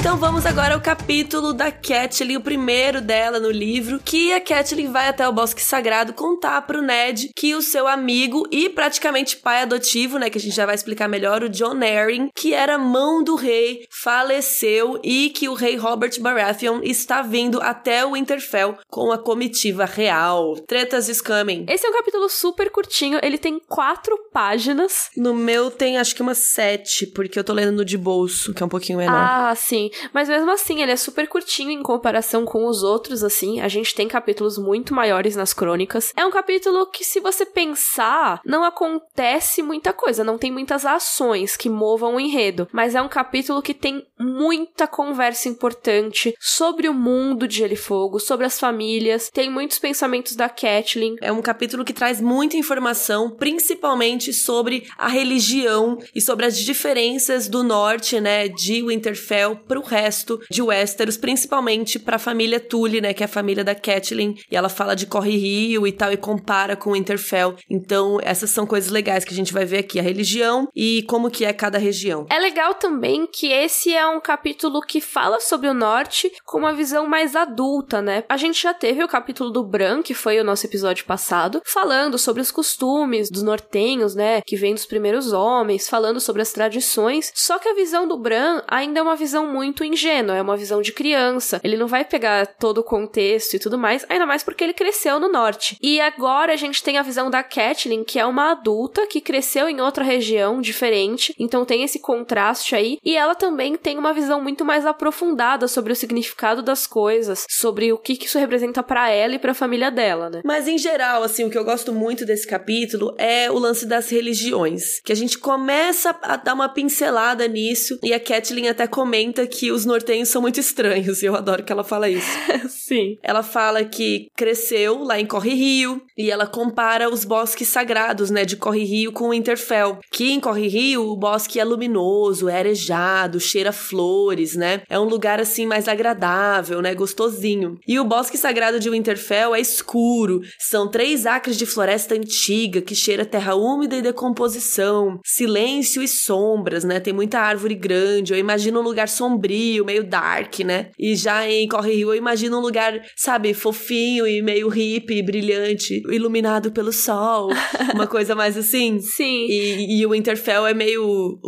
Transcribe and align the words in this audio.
Então 0.03 0.17
vamos 0.17 0.45
agora 0.45 0.73
ao 0.73 0.81
capítulo 0.81 1.53
da 1.53 1.71
Catelyn, 1.71 2.35
o 2.35 2.41
primeiro 2.41 2.99
dela 2.99 3.39
no 3.39 3.49
livro, 3.49 4.01
que 4.03 4.33
a 4.33 4.41
Catelyn 4.41 4.91
vai 4.91 5.07
até 5.07 5.25
o 5.25 5.31
Bosque 5.31 5.61
Sagrado 5.61 6.11
contar 6.11 6.61
pro 6.63 6.81
Ned 6.81 7.29
que 7.33 7.55
o 7.55 7.61
seu 7.61 7.87
amigo 7.87 8.45
e 8.51 8.67
praticamente 8.67 9.37
pai 9.37 9.61
adotivo, 9.61 10.19
né, 10.19 10.29
que 10.29 10.37
a 10.37 10.41
gente 10.41 10.57
já 10.57 10.65
vai 10.65 10.75
explicar 10.75 11.07
melhor, 11.07 11.41
o 11.41 11.47
John 11.47 11.77
Arryn, 11.81 12.27
que 12.35 12.53
era 12.53 12.77
mão 12.77 13.23
do 13.23 13.35
rei, 13.35 13.87
faleceu 13.89 14.99
e 15.01 15.29
que 15.29 15.47
o 15.47 15.53
rei 15.53 15.77
Robert 15.77 16.19
Baratheon 16.19 16.81
está 16.83 17.21
vindo 17.21 17.61
até 17.61 18.05
o 18.05 18.11
Winterfell 18.11 18.77
com 18.89 19.09
a 19.09 19.17
comitiva 19.17 19.85
real. 19.85 20.57
Tretas 20.67 21.07
is 21.07 21.21
coming. 21.21 21.65
Esse 21.69 21.87
é 21.87 21.89
um 21.89 21.93
capítulo 21.93 22.27
super 22.27 22.69
curtinho, 22.69 23.21
ele 23.23 23.37
tem 23.37 23.57
quatro 23.57 24.17
páginas. 24.33 25.09
No 25.15 25.33
meu 25.33 25.71
tem 25.71 25.97
acho 25.97 26.13
que 26.13 26.21
umas 26.21 26.39
sete, 26.39 27.07
porque 27.07 27.39
eu 27.39 27.43
tô 27.45 27.53
lendo 27.53 27.71
no 27.71 27.85
de 27.85 27.97
bolso, 27.97 28.53
que 28.53 28.61
é 28.61 28.65
um 28.65 28.69
pouquinho 28.69 28.97
menor. 28.97 29.15
Ah, 29.15 29.53
sim. 29.55 29.92
Mas 30.13 30.29
mesmo 30.29 30.51
assim, 30.51 30.81
ele 30.81 30.91
é 30.91 30.95
super 30.95 31.27
curtinho 31.27 31.71
em 31.71 31.83
comparação 31.83 32.45
com 32.45 32.65
os 32.65 32.83
outros, 32.83 33.23
assim. 33.23 33.61
A 33.61 33.67
gente 33.67 33.95
tem 33.95 34.07
capítulos 34.07 34.57
muito 34.57 34.93
maiores 34.93 35.35
nas 35.35 35.53
crônicas. 35.53 36.13
É 36.15 36.25
um 36.25 36.31
capítulo 36.31 36.87
que, 36.87 37.03
se 37.03 37.19
você 37.19 37.45
pensar, 37.45 38.41
não 38.45 38.63
acontece 38.63 39.61
muita 39.61 39.93
coisa, 39.93 40.23
não 40.23 40.37
tem 40.37 40.51
muitas 40.51 40.85
ações 40.85 41.55
que 41.55 41.69
movam 41.69 42.15
o 42.15 42.19
enredo. 42.19 42.67
Mas 42.71 42.95
é 42.95 43.01
um 43.01 43.09
capítulo 43.09 43.61
que 43.61 43.73
tem 43.73 44.05
muita 44.19 44.87
conversa 44.87 45.47
importante 45.49 46.33
sobre 46.39 46.87
o 46.89 46.93
mundo 46.93 47.47
de 47.47 47.57
Gelo 47.57 47.73
e 47.73 47.77
Fogo, 47.77 48.19
sobre 48.19 48.45
as 48.45 48.59
famílias. 48.59 49.29
Tem 49.29 49.49
muitos 49.49 49.79
pensamentos 49.79 50.35
da 50.35 50.49
Catelyn. 50.49 51.15
É 51.21 51.31
um 51.31 51.41
capítulo 51.41 51.85
que 51.85 51.93
traz 51.93 52.19
muita 52.19 52.57
informação, 52.57 53.31
principalmente 53.31 54.33
sobre 54.33 54.87
a 54.97 55.07
religião 55.07 55.97
e 56.15 56.21
sobre 56.21 56.45
as 56.45 56.57
diferenças 56.57 57.47
do 57.47 57.63
norte, 57.63 58.19
né, 58.19 58.47
de 58.47 58.81
Winterfell 58.81 59.57
pro 59.67 59.82
resto 59.83 60.39
de 60.49 60.61
Westeros, 60.61 61.17
principalmente 61.17 61.99
pra 61.99 62.19
família 62.19 62.59
Tully, 62.59 63.01
né, 63.01 63.13
que 63.13 63.23
é 63.23 63.25
a 63.25 63.29
família 63.29 63.63
da 63.63 63.75
Catelyn, 63.75 64.35
e 64.49 64.55
ela 64.55 64.69
fala 64.69 64.95
de 64.95 65.05
Corre 65.05 65.37
Rio 65.37 65.85
e 65.87 65.91
tal, 65.91 66.11
e 66.11 66.17
compara 66.17 66.75
com 66.75 66.93
Winterfell. 66.93 67.55
Então, 67.69 68.19
essas 68.21 68.49
são 68.49 68.65
coisas 68.65 68.91
legais 68.91 69.25
que 69.25 69.33
a 69.33 69.37
gente 69.37 69.53
vai 69.53 69.65
ver 69.65 69.79
aqui, 69.79 69.99
a 69.99 70.03
religião 70.03 70.67
e 70.75 71.03
como 71.07 71.29
que 71.29 71.45
é 71.45 71.53
cada 71.53 71.77
região. 71.77 72.25
É 72.29 72.39
legal 72.39 72.75
também 72.75 73.27
que 73.27 73.47
esse 73.47 73.93
é 73.93 74.07
um 74.07 74.19
capítulo 74.19 74.81
que 74.81 75.01
fala 75.01 75.39
sobre 75.39 75.67
o 75.67 75.73
norte 75.73 76.31
com 76.45 76.59
uma 76.59 76.73
visão 76.73 77.07
mais 77.07 77.35
adulta, 77.35 78.01
né? 78.01 78.23
A 78.29 78.37
gente 78.37 78.61
já 78.61 78.73
teve 78.73 79.03
o 79.03 79.07
capítulo 79.07 79.49
do 79.49 79.63
Bran, 79.63 80.01
que 80.01 80.13
foi 80.13 80.39
o 80.39 80.43
nosso 80.43 80.65
episódio 80.65 81.05
passado, 81.05 81.61
falando 81.65 82.17
sobre 82.17 82.41
os 82.41 82.51
costumes 82.51 83.29
dos 83.29 83.41
nortenhos, 83.41 84.15
né, 84.15 84.41
que 84.45 84.55
vem 84.55 84.73
dos 84.73 84.85
primeiros 84.85 85.33
homens, 85.33 85.89
falando 85.89 86.19
sobre 86.19 86.41
as 86.41 86.51
tradições, 86.51 87.31
só 87.33 87.57
que 87.57 87.69
a 87.69 87.73
visão 87.73 88.07
do 88.07 88.17
Bran 88.17 88.61
ainda 88.67 88.99
é 88.99 89.03
uma 89.03 89.15
visão 89.15 89.47
muito 89.47 89.72
muito 89.73 89.83
ingênua, 89.83 90.37
é 90.37 90.41
uma 90.41 90.55
visão 90.55 90.81
de 90.81 90.91
criança. 90.91 91.59
Ele 91.63 91.75
não 91.75 91.87
vai 91.87 92.05
pegar 92.05 92.45
todo 92.45 92.77
o 92.77 92.83
contexto 92.83 93.55
e 93.55 93.59
tudo 93.59 93.77
mais, 93.77 94.05
ainda 94.07 94.25
mais 94.25 94.43
porque 94.43 94.63
ele 94.63 94.73
cresceu 94.73 95.19
no 95.19 95.31
norte. 95.31 95.77
E 95.81 95.99
agora 95.99 96.53
a 96.53 96.55
gente 96.55 96.83
tem 96.83 96.97
a 96.97 97.01
visão 97.01 97.31
da 97.31 97.41
Catelyn, 97.41 98.03
que 98.03 98.19
é 98.19 98.25
uma 98.25 98.51
adulta 98.51 99.07
que 99.07 99.19
cresceu 99.19 99.67
em 99.67 99.81
outra 99.81 100.03
região 100.03 100.61
diferente, 100.61 101.33
então 101.39 101.65
tem 101.65 101.83
esse 101.83 101.99
contraste 101.99 102.75
aí. 102.75 102.99
E 103.03 103.17
ela 103.17 103.33
também 103.33 103.75
tem 103.75 103.97
uma 103.97 104.13
visão 104.13 104.41
muito 104.41 104.63
mais 104.63 104.85
aprofundada 104.85 105.67
sobre 105.67 105.91
o 105.91 105.95
significado 105.95 106.61
das 106.61 106.85
coisas, 106.85 107.45
sobre 107.49 107.91
o 107.91 107.97
que, 107.97 108.13
isso 108.23 108.37
representa 108.37 108.83
para 108.83 109.09
ela 109.09 109.33
e 109.33 109.39
para 109.39 109.51
a 109.51 109.55
família 109.55 109.89
dela, 109.89 110.29
né? 110.29 110.41
Mas 110.45 110.67
em 110.67 110.77
geral, 110.77 111.23
assim, 111.23 111.45
o 111.45 111.49
que 111.49 111.57
eu 111.57 111.65
gosto 111.65 111.91
muito 111.91 112.25
desse 112.25 112.45
capítulo 112.45 113.15
é 113.17 113.49
o 113.49 113.57
lance 113.57 113.87
das 113.87 114.09
religiões, 114.09 114.99
que 115.03 115.11
a 115.11 115.15
gente 115.15 115.37
começa 115.39 116.15
a 116.21 116.35
dar 116.35 116.53
uma 116.53 116.69
pincelada 116.69 117.47
nisso 117.47 117.97
e 118.03 118.13
a 118.13 118.19
Catelyn 118.19 118.67
até 118.67 118.85
comenta 118.85 119.47
que 119.47 119.62
que 119.63 119.71
os 119.71 119.85
nortenhos 119.85 120.27
são 120.27 120.41
muito 120.41 120.59
estranhos, 120.59 121.23
e 121.23 121.25
eu 121.25 121.37
adoro 121.37 121.63
que 121.63 121.71
ela 121.71 121.85
fala 121.85 122.09
isso. 122.09 122.27
Sim. 122.67 123.17
Ela 123.23 123.41
fala 123.41 123.85
que 123.85 124.27
cresceu 124.35 125.01
lá 125.05 125.17
em 125.17 125.25
Corre 125.25 125.53
Rio, 125.53 126.01
e 126.17 126.29
ela 126.29 126.45
compara 126.45 127.09
os 127.09 127.23
bosques 127.23 127.69
sagrados, 127.69 128.29
né, 128.29 128.43
de 128.43 128.57
Corre 128.57 128.83
Rio 128.83 129.13
com 129.13 129.29
Winterfell. 129.29 129.99
Que 130.11 130.33
em 130.33 130.39
Corre 130.41 130.67
Rio 130.67 131.07
o 131.07 131.15
bosque 131.15 131.61
é 131.61 131.63
luminoso, 131.63 132.49
é 132.49 132.57
arejado, 132.57 133.39
cheira 133.39 133.71
flores, 133.71 134.53
né? 134.53 134.81
É 134.89 134.99
um 134.99 135.05
lugar 135.05 135.39
assim 135.39 135.65
mais 135.65 135.87
agradável, 135.87 136.81
né, 136.81 136.93
gostosinho. 136.93 137.79
E 137.87 137.97
o 137.97 138.03
bosque 138.03 138.37
sagrado 138.37 138.81
de 138.81 138.89
Winterfell 138.89 139.55
é 139.55 139.61
escuro, 139.61 140.41
são 140.59 140.89
três 140.89 141.25
acres 141.25 141.57
de 141.57 141.65
floresta 141.65 142.15
antiga 142.15 142.81
que 142.81 142.93
cheira 142.93 143.25
terra 143.25 143.55
úmida 143.55 143.95
e 143.95 144.01
decomposição, 144.01 145.21
silêncio 145.23 146.03
e 146.03 146.07
sombras, 146.09 146.83
né? 146.83 146.99
Tem 146.99 147.13
muita 147.13 147.39
árvore 147.39 147.75
grande. 147.75 148.33
Eu 148.33 148.37
imagino 148.37 148.81
um 148.81 148.83
lugar 148.83 149.07
sombrio 149.07 149.42
sombrio, 149.43 149.85
meio 149.85 150.03
dark, 150.03 150.59
né? 150.59 150.89
E 150.97 151.15
já 151.15 151.47
em 151.49 151.67
Corre 151.67 151.93
Rio 151.93 152.09
eu 152.09 152.15
imagino 152.15 152.57
um 152.57 152.61
lugar, 152.61 153.01
sabe, 153.15 153.53
fofinho 153.53 154.25
e 154.25 154.41
meio 154.41 154.69
hippie, 154.69 155.21
brilhante, 155.21 156.01
iluminado 156.09 156.71
pelo 156.71 156.93
sol. 156.93 157.49
uma 157.93 158.07
coisa 158.07 158.33
mais 158.33 158.57
assim. 158.57 158.99
Sim. 158.99 159.45
E, 159.49 159.99
e 159.99 160.05
o 160.05 160.11
Winterfell 160.11 160.65
é 160.65 160.73
meio 160.73 161.39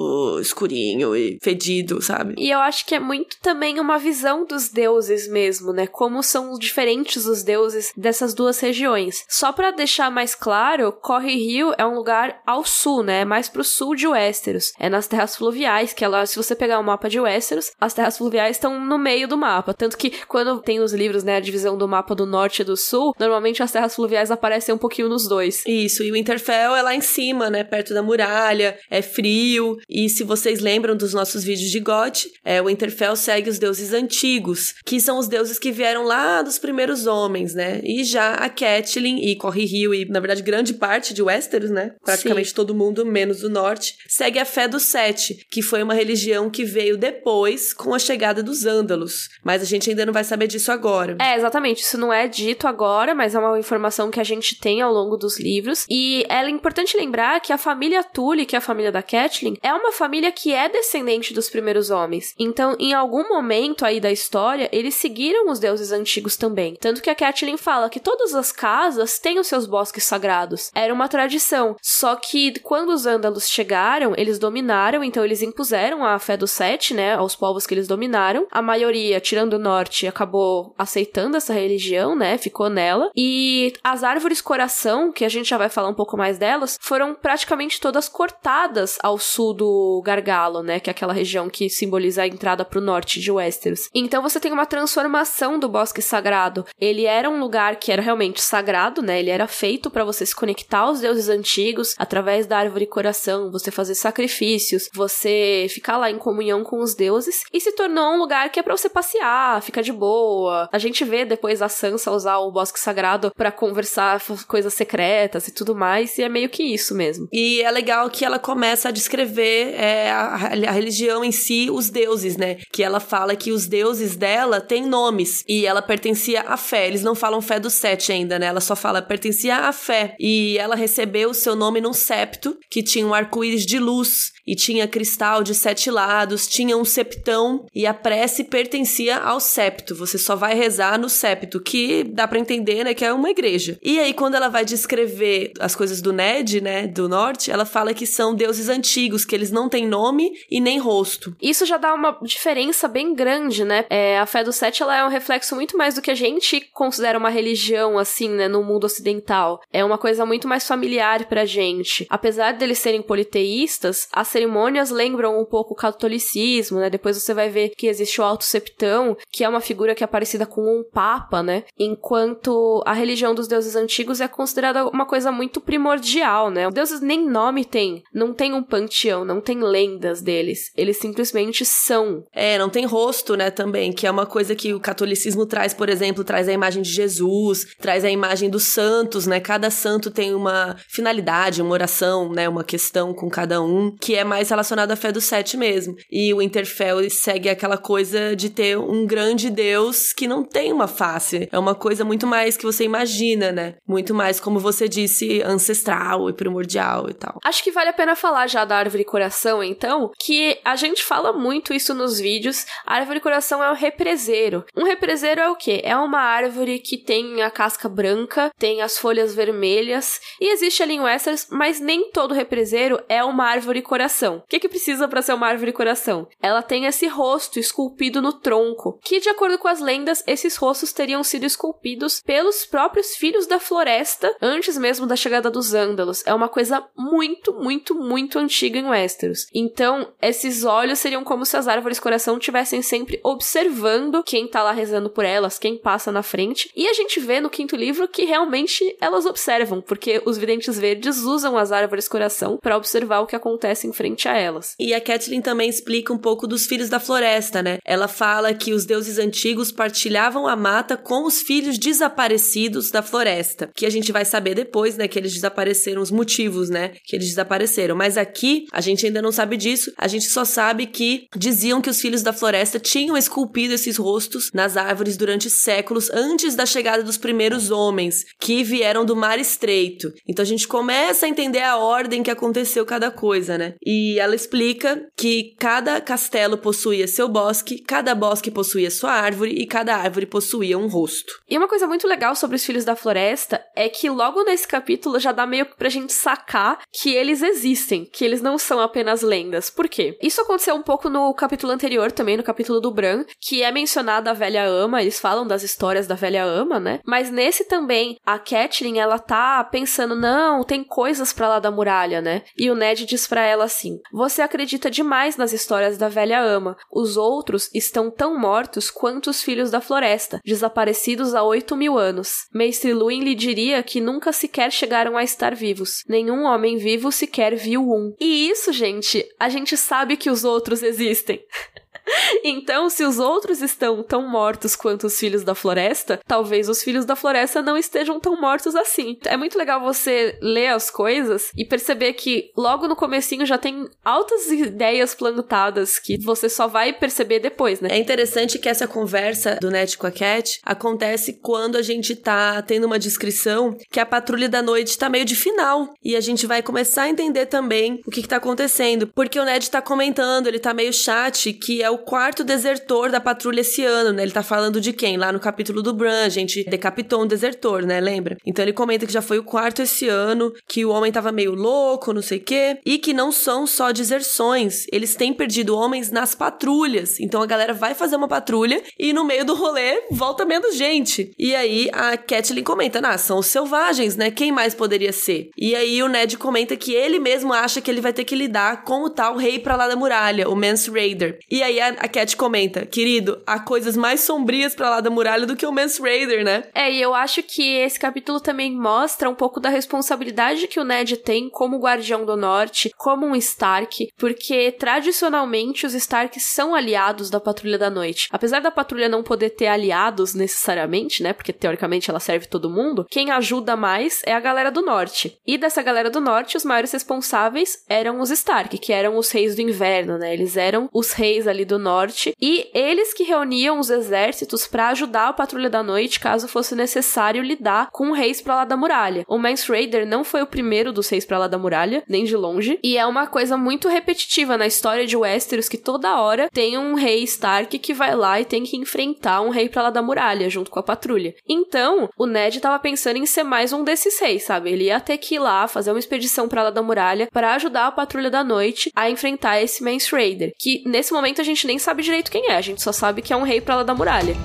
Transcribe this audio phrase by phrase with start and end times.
[0.41, 2.35] escurinho e fedido, sabe?
[2.37, 5.87] E eu acho que é muito também uma visão dos deuses mesmo, né?
[5.87, 9.23] Como são diferentes os deuses dessas duas regiões.
[9.29, 13.21] Só para deixar mais claro, Corre Rio é um lugar ao sul, né?
[13.21, 14.73] É mais pro sul de Westeros.
[14.79, 18.17] É nas terras fluviais, que ela, se você pegar o mapa de Westeros, as terras
[18.17, 19.73] fluviais estão no meio do mapa.
[19.73, 22.75] Tanto que quando tem nos livros, né, a divisão do mapa do norte e do
[22.75, 25.63] sul, normalmente as terras fluviais aparecem um pouquinho nos dois.
[25.65, 30.09] Isso, e o Winterfell é lá em cima, né, perto da muralha, é frio, e
[30.09, 34.73] se vocês lembram dos nossos vídeos de God, é, o Winterfell segue os deuses antigos,
[34.85, 39.19] que são os deuses que vieram lá dos primeiros homens, né, e já a Catelyn
[39.19, 42.55] e Corre Rio e, na verdade, grande parte de Westeros, né, praticamente Sim.
[42.55, 46.63] todo mundo, menos o norte, segue a fé do Sete, que foi uma religião que
[46.63, 49.29] veio depois, com a chegada dos ândalos.
[49.43, 51.17] Mas a gente ainda não vai saber disso agora.
[51.19, 51.81] É, exatamente.
[51.81, 55.17] Isso não é dito agora, mas é uma informação que a gente tem ao longo
[55.17, 55.85] dos livros.
[55.89, 59.73] E é importante lembrar que a família Tully, que é a família da Catelyn, é
[59.73, 62.33] uma família que é descendente dos primeiros homens.
[62.39, 66.75] Então, em algum momento aí da história, eles seguiram os deuses antigos também.
[66.79, 70.71] Tanto que a Catelyn fala que todas as casas têm os seus bosques sagrados.
[70.73, 71.75] Era uma tradição.
[71.81, 76.93] Só que quando os ândalos chegaram, eles dominaram, então eles impuseram a fé do Sete,
[76.93, 78.47] né, aos povos que eles dominaram.
[78.51, 82.37] A maioria, tirando o norte, acabou aceitando essa religião, né?
[82.37, 83.09] Ficou nela.
[83.15, 87.15] E as árvores coração, que a gente já vai falar um pouco mais delas, foram
[87.15, 90.79] praticamente todas cortadas ao sul do Gargalo, né?
[90.79, 93.89] Que é aquela região que simboliza a entrada para o norte de Westeros.
[93.93, 96.65] Então você tem uma transformação do bosque sagrado.
[96.79, 99.19] Ele era um lugar que era realmente sagrado, né?
[99.19, 103.71] Ele era feito para você se conectar aos deuses antigos através da árvore coração, você
[103.71, 108.51] fazer sacrifícios, você ficar lá em comunhão com os deuses e se tornou um lugar
[108.51, 110.67] que é para você passear, ficar de boa.
[110.73, 115.53] A gente vê depois a Sansa usar o bosque sagrado para conversar coisas secretas e
[115.53, 117.29] tudo mais, e é meio que isso mesmo.
[117.31, 120.35] E é legal que ela começa a descrever é, a,
[120.67, 122.57] a religião em si, os deuses, né?
[122.73, 126.87] Que ela fala que os deuses dela têm nomes e ela pertencia à fé.
[126.87, 128.47] Eles não falam fé do sete ainda, né?
[128.47, 130.13] Ela só fala pertencia à fé.
[130.19, 134.55] E ela recebeu o seu nome num septo que tinha um arco-íris de luz e
[134.55, 139.95] tinha cristal de sete lados, tinha um septão e a prece pertencia ao septo.
[139.95, 143.77] Você só vai rezar no septo, que dá para entender, né, que é uma igreja.
[143.81, 147.93] E aí quando ela vai descrever as coisas do Ned, né, do norte, ela fala
[147.93, 151.35] que são deuses antigos, que eles não têm nome e nem rosto.
[151.41, 153.85] Isso já dá uma diferença bem grande, né?
[153.89, 156.61] É, a fé do sete ela é um reflexo muito mais do que a gente
[156.73, 159.61] considera uma religião assim, né, no mundo ocidental.
[159.71, 162.05] É uma coisa muito mais familiar pra gente.
[162.09, 166.89] Apesar deles serem politeístas, as cerimônias lembram um pouco o catolicismo, né?
[166.89, 170.07] Depois você vai ver que existe o Alto Septão, que é uma figura que é
[170.07, 171.63] parecida com um papa, né?
[171.77, 176.67] Enquanto a religião dos deuses antigos é considerada uma coisa muito primordial, né?
[176.67, 180.71] Os deuses nem nome têm, não tem um panteão, não tem lendas deles.
[180.75, 182.23] Eles simplesmente são.
[182.33, 185.89] É, não tem rosto, né, também, que é uma coisa que o catolicismo traz, por
[185.89, 189.39] exemplo, traz a imagem de Jesus, traz a imagem dos santos, né?
[189.39, 194.23] Cada santo tem uma finalidade, uma oração, né, uma questão com cada um, que é
[194.23, 195.95] mais relacionado à fé do sete mesmo.
[196.09, 200.87] E o Interfell segue aquela coisa de ter um grande Deus que não tem uma
[200.87, 201.49] face.
[201.51, 203.77] É uma coisa muito mais que você imagina, né?
[203.87, 207.39] Muito mais, como você disse, ancestral e primordial e tal.
[207.43, 211.33] Acho que vale a pena falar já da árvore coração, então, que a gente fala
[211.33, 212.63] muito isso nos vídeos.
[212.85, 214.63] A árvore coração é um represeiro.
[214.77, 215.81] Um represeiro é o quê?
[215.83, 220.93] É uma árvore que tem a casca branca, tem as folhas vermelhas e existe ali
[220.93, 224.37] em Westeros, mas nem todo represeiro é uma árvore coração.
[224.37, 226.27] O que, que precisa para ser uma árvore coração?
[226.39, 230.93] Ela tem esse rosto esculpido no tronco, que de acordo com as lendas, esses rostos
[230.93, 236.23] teriam sido esculpidos pelos próprios filhos da floresta antes mesmo da chegada dos ândalos.
[236.25, 239.47] É uma coisa muito, muito, muito antiga em Westeros.
[239.53, 244.71] Então, esses olhos seriam como se as árvores coração tivessem sempre observando quem tá lá
[244.71, 246.71] rezando por elas, quem passa na frente.
[246.75, 251.19] E a gente vê no quinto livro que realmente elas observam, porque os videntes verdes
[251.19, 254.75] usam as árvores coração para observar o que acontece em frente a elas.
[254.79, 257.77] E a Kathleen também explica um pouco dos filhos da floresta, né?
[257.85, 263.69] Ela fala que os deuses antigos partilhavam a mata com os filhos desaparecidos da floresta,
[263.75, 267.27] que a gente vai saber depois, né, que eles desapareceram, os motivos, né, que eles
[267.27, 267.95] desapareceram.
[267.95, 271.89] Mas aqui a gente ainda não sabe disso, a gente só sabe que diziam que
[271.89, 277.03] os filhos da floresta tinham esculpido esses rostos nas árvores durante séculos antes da chegada
[277.03, 280.11] dos primeiros homens, que vieram do mar estreito.
[280.27, 283.75] Então a gente começa a entender a ordem que aconteceu cada coisa, né?
[283.85, 289.65] E ela explica que cada castelo possuía seu bosque, cada bosque possuía sua árvore e
[289.65, 291.33] cada árvore possuía um rosto.
[291.49, 295.19] E uma coisa muito legal sobre os Filhos da Floresta é que logo nesse capítulo
[295.19, 299.71] já dá meio pra gente sacar que eles existem, que eles não são apenas lendas.
[299.71, 300.15] Por quê?
[300.21, 304.29] Isso aconteceu um pouco no capítulo anterior também, no capítulo do Bran, que é mencionada
[304.29, 306.99] a velha ama, eles falam das histórias da velha ama, né?
[307.03, 312.21] Mas nesse também, a Catelyn, ela tá pensando, não, tem coisas para lá da muralha,
[312.21, 312.43] né?
[312.55, 316.41] E o Ned diz para ela assim, assim: Você acredita demais nas histórias da velha
[316.41, 316.74] ama.
[316.91, 322.47] Os outros estão tão mortos quanto os filhos da floresta, desaparecidos há oito mil anos.
[322.53, 326.03] Mestre Luin lhe diria que nunca sequer chegaram a estar vivos.
[326.07, 328.15] Nenhum homem vivo sequer viu um.
[328.19, 331.43] E isso, gente, a gente sabe que os outros existem.
[332.43, 337.05] Então, se os outros estão tão mortos quanto os filhos da floresta, talvez os filhos
[337.05, 339.17] da floresta não estejam tão mortos assim.
[339.25, 343.87] É muito legal você ler as coisas e perceber que logo no comecinho já tem
[344.03, 347.89] altas ideias plantadas que você só vai perceber depois, né?
[347.91, 352.61] É interessante que essa conversa do Net com a Cat acontece quando a gente tá
[352.61, 356.45] tendo uma descrição que a patrulha da noite tá meio de final e a gente
[356.45, 360.47] vai começar a entender também o que, que tá acontecendo, porque o Ned tá comentando,
[360.47, 364.23] ele tá meio chat que é o quarto desertor da patrulha esse ano, né?
[364.23, 365.17] Ele tá falando de quem?
[365.17, 367.99] Lá no capítulo do Bran, a gente decapitou um desertor, né?
[367.99, 368.37] Lembra?
[368.45, 371.53] Então ele comenta que já foi o quarto esse ano, que o homem tava meio
[371.53, 376.11] louco, não sei o quê, e que não são só deserções, eles têm perdido homens
[376.11, 377.19] nas patrulhas.
[377.19, 381.31] Então a galera vai fazer uma patrulha e no meio do rolê volta menos gente.
[381.37, 384.31] E aí a Catelyn comenta, ah, são os selvagens, né?
[384.31, 385.49] Quem mais poderia ser?
[385.57, 388.83] E aí o Ned comenta que ele mesmo acha que ele vai ter que lidar
[388.83, 391.39] com o tal rei pra lá da muralha, o Mance Raider.
[391.49, 395.55] E aí a, Cat comenta, querido, há coisas mais sombrias pra lá da muralha do
[395.55, 396.63] que o Mance Raider, né?
[396.73, 400.83] É, e eu acho que esse capítulo também mostra um pouco da responsabilidade que o
[400.83, 407.29] Ned tem como guardião do norte, como um Stark, porque tradicionalmente os Starks são aliados
[407.29, 408.27] da Patrulha da Noite.
[408.31, 413.05] Apesar da Patrulha não poder ter aliados necessariamente, né, porque teoricamente ela serve todo mundo,
[413.09, 415.37] quem ajuda mais é a galera do norte.
[415.45, 419.55] E dessa galera do norte, os maiores responsáveis eram os Stark, que eram os reis
[419.55, 420.33] do inverno, né?
[420.33, 425.29] Eles eram os reis ali do norte e eles que reuniam os exércitos para ajudar
[425.29, 429.25] a Patrulha da Noite caso fosse necessário lidar com reis para lá da muralha.
[429.27, 432.35] O Mance Raider não foi o primeiro dos reis para lá da muralha, nem de
[432.35, 436.77] longe, e é uma coisa muito repetitiva na história de Westeros que toda hora tem
[436.77, 440.01] um rei Stark que vai lá e tem que enfrentar um rei para lá da
[440.01, 441.35] muralha junto com a patrulha.
[441.47, 444.71] Então, o Ned tava pensando em ser mais um desses reis, sabe?
[444.71, 447.87] Ele ia ter que ir lá fazer uma expedição para lá da muralha para ajudar
[447.87, 451.79] a patrulha da noite a enfrentar esse Mance Raider, que nesse momento a gente nem
[451.79, 453.93] sabe direito quem é, a gente só sabe que é um rei para lá da
[453.93, 454.35] muralha.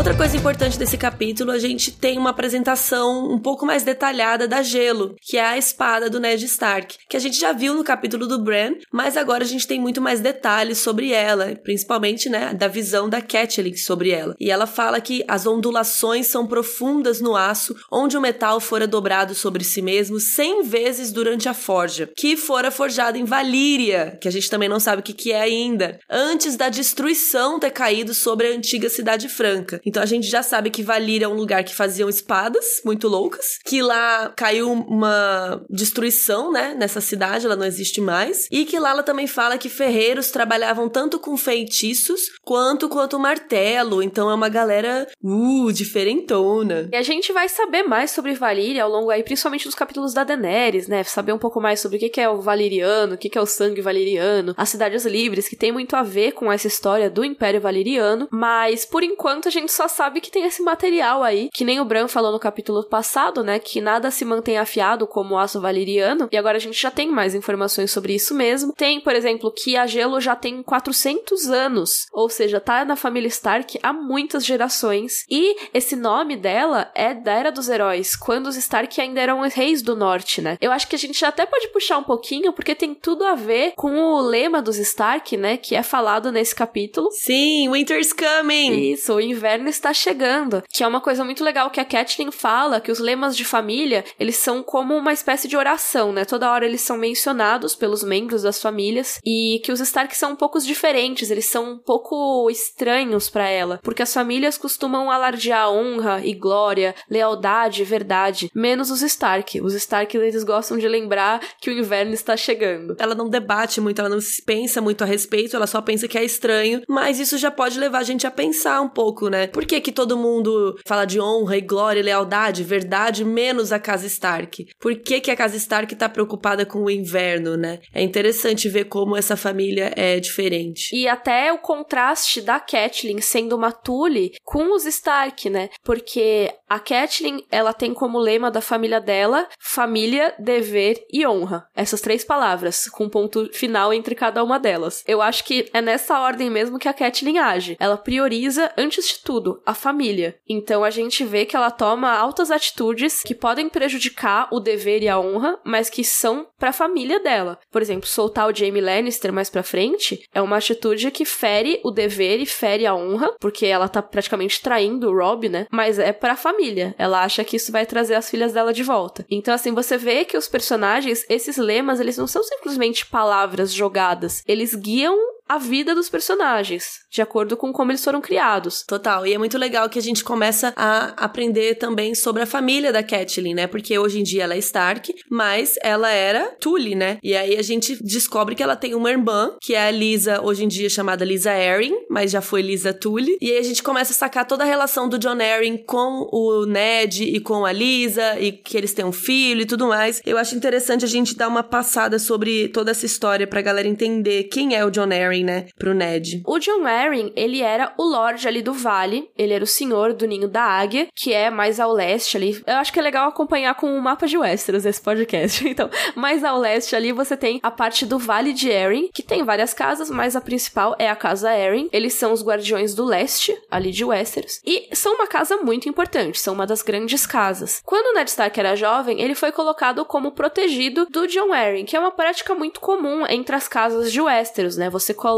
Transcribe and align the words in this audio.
Outra 0.00 0.16
coisa 0.16 0.34
importante 0.34 0.78
desse 0.78 0.96
capítulo, 0.96 1.50
a 1.50 1.58
gente 1.58 1.92
tem 1.92 2.16
uma 2.16 2.30
apresentação 2.30 3.30
um 3.30 3.38
pouco 3.38 3.66
mais 3.66 3.82
detalhada 3.82 4.48
da 4.48 4.62
Gelo, 4.62 5.14
que 5.20 5.36
é 5.36 5.44
a 5.44 5.58
espada 5.58 6.08
do 6.08 6.18
Ned 6.18 6.42
Stark, 6.46 6.96
que 7.06 7.18
a 7.18 7.20
gente 7.20 7.38
já 7.38 7.52
viu 7.52 7.74
no 7.74 7.84
capítulo 7.84 8.26
do 8.26 8.38
Bran, 8.38 8.76
mas 8.90 9.18
agora 9.18 9.44
a 9.44 9.46
gente 9.46 9.66
tem 9.66 9.78
muito 9.78 10.00
mais 10.00 10.18
detalhes 10.20 10.78
sobre 10.78 11.12
ela, 11.12 11.54
principalmente, 11.62 12.30
né, 12.30 12.54
da 12.54 12.66
visão 12.66 13.10
da 13.10 13.20
Catelyn 13.20 13.76
sobre 13.76 14.08
ela. 14.08 14.34
E 14.40 14.50
ela 14.50 14.66
fala 14.66 15.02
que 15.02 15.22
as 15.28 15.44
ondulações 15.46 16.28
são 16.28 16.46
profundas 16.46 17.20
no 17.20 17.36
aço, 17.36 17.76
onde 17.92 18.16
o 18.16 18.22
metal 18.22 18.58
fora 18.58 18.86
dobrado 18.86 19.34
sobre 19.34 19.62
si 19.62 19.82
mesmo 19.82 20.18
100 20.18 20.62
vezes 20.62 21.12
durante 21.12 21.46
a 21.46 21.52
forja, 21.52 22.08
que 22.16 22.38
fora 22.38 22.70
forjado 22.70 23.18
em 23.18 23.24
Valíria, 23.24 24.16
que 24.18 24.28
a 24.28 24.32
gente 24.32 24.48
também 24.48 24.68
não 24.68 24.80
sabe 24.80 25.00
o 25.00 25.04
que, 25.04 25.12
que 25.12 25.30
é 25.30 25.42
ainda, 25.42 26.00
antes 26.08 26.56
da 26.56 26.70
destruição 26.70 27.60
ter 27.60 27.70
caído 27.70 28.14
sobre 28.14 28.46
a 28.46 28.52
antiga 28.52 28.88
cidade 28.88 29.28
franca. 29.28 29.78
Então 29.90 30.00
a 30.00 30.06
gente 30.06 30.28
já 30.28 30.40
sabe 30.40 30.70
que 30.70 30.84
Valíria 30.84 31.24
é 31.24 31.28
um 31.28 31.34
lugar 31.34 31.64
que 31.64 31.74
faziam 31.74 32.08
espadas 32.08 32.80
muito 32.84 33.08
loucas, 33.08 33.58
que 33.66 33.82
lá 33.82 34.32
caiu 34.36 34.70
uma 34.70 35.60
destruição, 35.68 36.52
né, 36.52 36.76
nessa 36.78 37.00
cidade, 37.00 37.44
ela 37.44 37.56
não 37.56 37.66
existe 37.66 38.00
mais, 38.00 38.46
e 38.52 38.64
que 38.64 38.78
lá 38.78 38.90
ela 38.90 39.02
também 39.02 39.26
fala 39.26 39.58
que 39.58 39.68
ferreiros 39.68 40.30
trabalhavam 40.30 40.88
tanto 40.88 41.18
com 41.18 41.36
feitiços 41.36 42.20
quanto 42.44 42.88
quanto 42.88 43.18
martelo, 43.18 44.00
então 44.00 44.30
é 44.30 44.34
uma 44.34 44.48
galera 44.48 45.08
uh, 45.24 45.72
diferentona. 45.72 46.88
E 46.92 46.96
a 46.96 47.02
gente 47.02 47.32
vai 47.32 47.48
saber 47.48 47.82
mais 47.82 48.12
sobre 48.12 48.34
Valíria 48.34 48.84
ao 48.84 48.90
longo 48.90 49.10
aí, 49.10 49.24
principalmente 49.24 49.64
dos 49.64 49.74
capítulos 49.74 50.14
da 50.14 50.22
Daenerys, 50.22 50.86
né, 50.86 51.02
saber 51.02 51.32
um 51.32 51.38
pouco 51.38 51.60
mais 51.60 51.80
sobre 51.80 51.96
o 51.96 52.00
que 52.00 52.20
é 52.20 52.28
o 52.28 52.40
valiriano, 52.40 53.14
o 53.14 53.18
que 53.18 53.36
é 53.36 53.40
o 53.40 53.46
sangue 53.46 53.80
valiriano, 53.80 54.54
as 54.56 54.68
cidades 54.68 55.04
livres, 55.04 55.48
que 55.48 55.56
tem 55.56 55.72
muito 55.72 55.96
a 55.96 56.04
ver 56.04 56.30
com 56.30 56.52
essa 56.52 56.68
história 56.68 57.10
do 57.10 57.24
Império 57.24 57.60
Valiriano, 57.60 58.28
mas 58.30 58.84
por 58.84 59.02
enquanto 59.02 59.48
a 59.48 59.50
gente 59.50 59.72
só 59.80 59.88
sabe 59.88 60.20
que 60.20 60.30
tem 60.30 60.44
esse 60.44 60.62
material 60.62 61.22
aí, 61.22 61.48
que 61.54 61.64
nem 61.64 61.80
o 61.80 61.86
Bran 61.86 62.06
falou 62.06 62.30
no 62.30 62.38
capítulo 62.38 62.84
passado, 62.84 63.42
né? 63.42 63.58
Que 63.58 63.80
nada 63.80 64.10
se 64.10 64.26
mantém 64.26 64.58
afiado 64.58 65.06
como 65.06 65.34
o 65.34 65.38
aço 65.38 65.58
valeriano. 65.58 66.28
E 66.30 66.36
agora 66.36 66.58
a 66.58 66.60
gente 66.60 66.78
já 66.78 66.90
tem 66.90 67.08
mais 67.10 67.34
informações 67.34 67.90
sobre 67.90 68.14
isso 68.14 68.34
mesmo. 68.34 68.74
Tem, 68.74 69.00
por 69.00 69.14
exemplo, 69.14 69.50
que 69.50 69.78
a 69.78 69.86
Gelo 69.86 70.20
já 70.20 70.36
tem 70.36 70.62
400 70.62 71.48
anos, 71.48 72.04
ou 72.12 72.28
seja, 72.28 72.60
tá 72.60 72.84
na 72.84 72.94
família 72.94 73.28
Stark 73.28 73.78
há 73.82 73.90
muitas 73.90 74.44
gerações. 74.44 75.24
E 75.30 75.56
esse 75.72 75.96
nome 75.96 76.36
dela 76.36 76.90
é 76.94 77.14
da 77.14 77.32
Era 77.32 77.50
dos 77.50 77.70
Heróis, 77.70 78.14
quando 78.14 78.48
os 78.48 78.56
Stark 78.56 79.00
ainda 79.00 79.18
eram 79.18 79.40
reis 79.48 79.80
do 79.80 79.96
norte, 79.96 80.42
né? 80.42 80.58
Eu 80.60 80.72
acho 80.72 80.88
que 80.88 80.96
a 80.96 80.98
gente 80.98 81.24
até 81.24 81.46
pode 81.46 81.68
puxar 81.68 81.96
um 81.96 82.04
pouquinho, 82.04 82.52
porque 82.52 82.74
tem 82.74 82.94
tudo 82.94 83.24
a 83.24 83.34
ver 83.34 83.72
com 83.76 83.96
o 83.96 84.20
lema 84.20 84.60
dos 84.60 84.76
Stark, 84.76 85.38
né? 85.38 85.56
Que 85.56 85.74
é 85.74 85.82
falado 85.82 86.30
nesse 86.30 86.54
capítulo. 86.54 87.08
Sim, 87.12 87.70
Winter's 87.72 88.12
Coming! 88.12 88.92
Isso, 88.92 89.14
o 89.14 89.20
inverno 89.22 89.69
está 89.70 89.92
chegando, 89.92 90.62
que 90.68 90.82
é 90.82 90.86
uma 90.86 91.00
coisa 91.00 91.24
muito 91.24 91.42
legal 91.42 91.70
que 91.70 91.80
a 91.80 91.84
Kathleen 91.84 92.30
fala, 92.30 92.80
que 92.80 92.92
os 92.92 92.98
lemas 92.98 93.36
de 93.36 93.44
família, 93.44 94.04
eles 94.18 94.36
são 94.36 94.62
como 94.62 94.96
uma 94.96 95.12
espécie 95.12 95.48
de 95.48 95.56
oração, 95.56 96.12
né? 96.12 96.24
Toda 96.24 96.50
hora 96.50 96.66
eles 96.66 96.80
são 96.80 96.96
mencionados 96.96 97.74
pelos 97.74 98.02
membros 98.02 98.42
das 98.42 98.60
famílias 98.60 99.18
e 99.24 99.60
que 99.64 99.72
os 99.72 99.80
Stark 99.80 100.16
são 100.16 100.32
um 100.32 100.36
pouco 100.36 100.60
diferentes, 100.60 101.30
eles 101.30 101.46
são 101.46 101.72
um 101.72 101.78
pouco 101.78 102.50
estranhos 102.50 103.30
para 103.30 103.48
ela, 103.48 103.80
porque 103.82 104.02
as 104.02 104.12
famílias 104.12 104.58
costumam 104.58 105.10
alardear 105.10 105.70
honra 105.70 106.20
e 106.24 106.34
glória, 106.34 106.94
lealdade 107.08 107.82
e 107.82 107.84
verdade, 107.84 108.50
menos 108.54 108.90
os 108.90 109.02
Stark. 109.02 109.60
Os 109.60 109.74
Stark 109.74 110.16
eles 110.16 110.44
gostam 110.44 110.76
de 110.76 110.88
lembrar 110.88 111.40
que 111.60 111.70
o 111.70 111.72
inverno 111.72 112.12
está 112.12 112.36
chegando. 112.36 112.96
Ela 112.98 113.14
não 113.14 113.28
debate 113.28 113.80
muito, 113.80 114.00
ela 114.00 114.08
não 114.08 114.18
pensa 114.44 114.80
muito 114.80 115.02
a 115.02 115.06
respeito, 115.06 115.56
ela 115.56 115.66
só 115.66 115.80
pensa 115.80 116.08
que 116.08 116.18
é 116.18 116.24
estranho, 116.24 116.82
mas 116.88 117.18
isso 117.18 117.38
já 117.38 117.50
pode 117.50 117.78
levar 117.78 117.98
a 117.98 118.04
gente 118.04 118.26
a 118.26 118.30
pensar 118.30 118.80
um 118.80 118.88
pouco, 118.88 119.28
né? 119.28 119.46
Por 119.60 119.66
que, 119.66 119.78
que 119.78 119.92
todo 119.92 120.16
mundo 120.16 120.78
fala 120.86 121.04
de 121.04 121.20
honra 121.20 121.58
e 121.58 121.60
glória 121.60 122.00
e 122.00 122.02
lealdade, 122.02 122.64
verdade, 122.64 123.26
menos 123.26 123.72
a 123.72 123.78
casa 123.78 124.06
Stark? 124.06 124.66
Por 124.80 124.96
que, 124.96 125.20
que 125.20 125.30
a 125.30 125.36
casa 125.36 125.54
Stark 125.58 125.94
tá 125.96 126.08
preocupada 126.08 126.64
com 126.64 126.84
o 126.84 126.90
inverno, 126.90 127.58
né? 127.58 127.78
É 127.92 128.02
interessante 128.02 128.70
ver 128.70 128.84
como 128.84 129.18
essa 129.18 129.36
família 129.36 129.92
é 129.94 130.18
diferente. 130.18 130.96
E 130.96 131.06
até 131.06 131.52
o 131.52 131.58
contraste 131.58 132.40
da 132.40 132.58
Catelyn 132.58 133.20
sendo 133.20 133.54
uma 133.54 133.70
Tully 133.70 134.32
com 134.42 134.74
os 134.74 134.86
Stark, 134.86 135.50
né? 135.50 135.68
Porque 135.84 136.50
a 136.66 136.78
Catelyn, 136.78 137.42
ela 137.50 137.74
tem 137.74 137.92
como 137.92 138.18
lema 138.18 138.50
da 138.50 138.62
família 138.62 138.98
dela 138.98 139.46
família, 139.58 140.34
dever 140.38 141.04
e 141.12 141.26
honra. 141.26 141.66
Essas 141.76 142.00
três 142.00 142.24
palavras, 142.24 142.88
com 142.88 143.10
ponto 143.10 143.50
final 143.52 143.92
entre 143.92 144.14
cada 144.14 144.42
uma 144.42 144.58
delas. 144.58 145.04
Eu 145.06 145.20
acho 145.20 145.44
que 145.44 145.68
é 145.74 145.82
nessa 145.82 146.18
ordem 146.18 146.48
mesmo 146.48 146.78
que 146.78 146.88
a 146.88 146.94
Catelyn 146.94 147.38
age. 147.38 147.76
Ela 147.78 147.98
prioriza, 147.98 148.72
antes 148.78 149.06
de 149.06 149.22
tudo, 149.22 149.49
a 149.64 149.74
família. 149.74 150.36
Então 150.48 150.84
a 150.84 150.90
gente 150.90 151.24
vê 151.24 151.44
que 151.44 151.56
ela 151.56 151.70
toma 151.70 152.12
altas 152.12 152.50
atitudes 152.50 153.22
que 153.22 153.34
podem 153.34 153.68
prejudicar 153.68 154.48
o 154.52 154.60
dever 154.60 155.02
e 155.02 155.08
a 155.08 155.18
honra, 155.18 155.58
mas 155.64 155.88
que 155.88 156.04
são 156.04 156.46
para 156.58 156.70
a 156.70 156.74
família 156.74 157.20
dela. 157.20 157.58
Por 157.70 157.82
exemplo, 157.82 158.06
soltar 158.06 158.48
o 158.48 158.54
Jaime 158.54 158.80
Lannister 158.80 159.32
mais 159.32 159.50
para 159.50 159.62
frente 159.62 160.22
é 160.34 160.40
uma 160.42 160.58
atitude 160.58 161.10
que 161.10 161.24
fere 161.24 161.80
o 161.84 161.90
dever 161.90 162.40
e 162.40 162.46
fere 162.46 162.86
a 162.86 162.94
honra, 162.94 163.34
porque 163.40 163.66
ela 163.66 163.88
tá 163.88 164.02
praticamente 164.02 164.60
traindo 164.60 165.08
o 165.08 165.16
Rob, 165.16 165.48
né? 165.48 165.66
Mas 165.70 165.98
é 165.98 166.12
para 166.12 166.34
a 166.34 166.36
família. 166.36 166.94
Ela 166.98 167.22
acha 167.22 167.44
que 167.44 167.56
isso 167.56 167.72
vai 167.72 167.86
trazer 167.86 168.14
as 168.14 168.30
filhas 168.30 168.52
dela 168.52 168.72
de 168.72 168.82
volta. 168.82 169.24
Então 169.30 169.54
assim, 169.54 169.72
você 169.72 169.96
vê 169.96 170.24
que 170.24 170.36
os 170.36 170.48
personagens, 170.48 171.24
esses 171.28 171.56
lemas, 171.56 172.00
eles 172.00 172.16
não 172.16 172.26
são 172.26 172.42
simplesmente 172.42 173.06
palavras 173.06 173.72
jogadas. 173.72 174.42
Eles 174.46 174.74
guiam 174.74 175.16
a 175.50 175.58
vida 175.58 175.96
dos 175.96 176.08
personagens, 176.08 177.00
de 177.10 177.20
acordo 177.20 177.56
com 177.56 177.72
como 177.72 177.90
eles 177.90 178.04
foram 178.04 178.20
criados. 178.20 178.84
Total. 178.86 179.26
E 179.26 179.34
é 179.34 179.38
muito 179.38 179.58
legal 179.58 179.88
que 179.88 179.98
a 179.98 180.02
gente 180.02 180.22
começa 180.22 180.72
a 180.76 181.08
aprender 181.16 181.74
também 181.74 182.14
sobre 182.14 182.40
a 182.40 182.46
família 182.46 182.92
da 182.92 183.02
Catelyn, 183.02 183.54
né? 183.54 183.66
Porque 183.66 183.98
hoje 183.98 184.20
em 184.20 184.22
dia 184.22 184.44
ela 184.44 184.54
é 184.54 184.58
Stark, 184.58 185.12
mas 185.28 185.74
ela 185.82 186.08
era 186.08 186.54
Tully, 186.60 186.94
né? 186.94 187.18
E 187.20 187.34
aí 187.34 187.56
a 187.56 187.62
gente 187.62 188.00
descobre 188.00 188.54
que 188.54 188.62
ela 188.62 188.76
tem 188.76 188.94
uma 188.94 189.10
irmã, 189.10 189.56
que 189.60 189.74
é 189.74 189.88
a 189.88 189.90
Lisa, 189.90 190.40
hoje 190.40 190.64
em 190.64 190.68
dia 190.68 190.88
chamada 190.88 191.24
Lisa 191.24 191.50
Arryn, 191.50 191.94
mas 192.08 192.30
já 192.30 192.40
foi 192.40 192.62
Lisa 192.62 192.94
Tully. 192.94 193.36
E 193.40 193.50
aí 193.50 193.58
a 193.58 193.64
gente 193.64 193.82
começa 193.82 194.12
a 194.12 194.16
sacar 194.16 194.46
toda 194.46 194.62
a 194.62 194.66
relação 194.68 195.08
do 195.08 195.18
John 195.18 195.40
Arryn 195.40 195.78
com 195.78 196.28
o 196.30 196.64
Ned 196.64 197.24
e 197.24 197.40
com 197.40 197.64
a 197.64 197.72
Lisa, 197.72 198.38
e 198.38 198.52
que 198.52 198.76
eles 198.76 198.94
têm 198.94 199.04
um 199.04 199.10
filho 199.10 199.62
e 199.62 199.66
tudo 199.66 199.88
mais. 199.88 200.22
Eu 200.24 200.38
acho 200.38 200.54
interessante 200.54 201.04
a 201.04 201.08
gente 201.08 201.34
dar 201.34 201.48
uma 201.48 201.64
passada 201.64 202.20
sobre 202.20 202.68
toda 202.68 202.92
essa 202.92 203.04
história 203.04 203.48
pra 203.48 203.60
galera 203.60 203.88
entender 203.88 204.44
quem 204.44 204.76
é 204.76 204.84
o 204.84 204.90
John 204.92 205.10
Arryn, 205.10 205.39
né? 205.44 205.66
Pro 205.78 205.94
Ned. 205.94 206.42
O 206.46 206.58
John 206.58 206.86
Arryn, 206.86 207.32
ele 207.36 207.62
era 207.62 207.92
o 207.98 208.04
Lorde 208.04 208.46
ali 208.46 208.62
do 208.62 208.72
Vale, 208.72 209.30
ele 209.36 209.52
era 209.52 209.64
o 209.64 209.66
senhor 209.66 210.12
do 210.12 210.26
Ninho 210.26 210.48
da 210.48 210.62
Águia, 210.62 211.08
que 211.14 211.32
é 211.32 211.50
mais 211.50 211.80
ao 211.80 211.92
leste 211.92 212.36
ali. 212.36 212.62
Eu 212.66 212.76
acho 212.76 212.92
que 212.92 212.98
é 212.98 213.02
legal 213.02 213.28
acompanhar 213.28 213.74
com 213.74 213.96
o 213.96 214.02
mapa 214.02 214.26
de 214.26 214.38
Westeros 214.38 214.86
esse 214.86 215.00
podcast. 215.00 215.60
Então, 215.70 215.88
mais 216.16 216.42
ao 216.42 216.58
leste 216.58 216.96
ali 216.96 217.12
você 217.12 217.36
tem 217.36 217.60
a 217.62 217.70
parte 217.70 218.04
do 218.04 218.18
Vale 218.18 218.52
de 218.52 218.72
Arryn, 218.72 219.08
que 219.14 219.22
tem 219.22 219.44
várias 219.44 219.72
casas, 219.72 220.10
mas 220.10 220.34
a 220.34 220.40
principal 220.40 220.96
é 220.98 221.08
a 221.08 221.14
casa 221.14 221.48
Arryn. 221.48 221.88
Eles 221.92 222.14
são 222.14 222.32
os 222.32 222.42
guardiões 222.42 222.92
do 222.92 223.04
leste, 223.04 223.56
ali 223.70 223.92
de 223.92 224.04
Westeros, 224.04 224.60
e 224.66 224.88
são 224.92 225.14
uma 225.14 225.28
casa 225.28 225.58
muito 225.58 225.88
importante, 225.88 226.40
são 226.40 226.54
uma 226.54 226.66
das 226.66 226.82
grandes 226.82 227.24
casas. 227.24 227.80
Quando 227.84 228.14
Ned 228.14 228.28
Stark 228.28 228.58
era 228.58 228.74
jovem, 228.74 229.20
ele 229.20 229.34
foi 229.34 229.52
colocado 229.52 230.04
como 230.04 230.32
protegido 230.32 231.06
do 231.06 231.26
John 231.28 231.52
Arryn, 231.52 231.84
que 231.84 231.96
é 231.96 232.00
uma 232.00 232.10
prática 232.10 232.54
muito 232.54 232.80
comum 232.80 233.24
entre 233.28 233.54
as 233.54 233.68
casas 233.68 234.10
de 234.12 234.20
Westeros, 234.20 234.76
né? 234.76 234.90
Você 234.90 235.14
coloca 235.14 235.29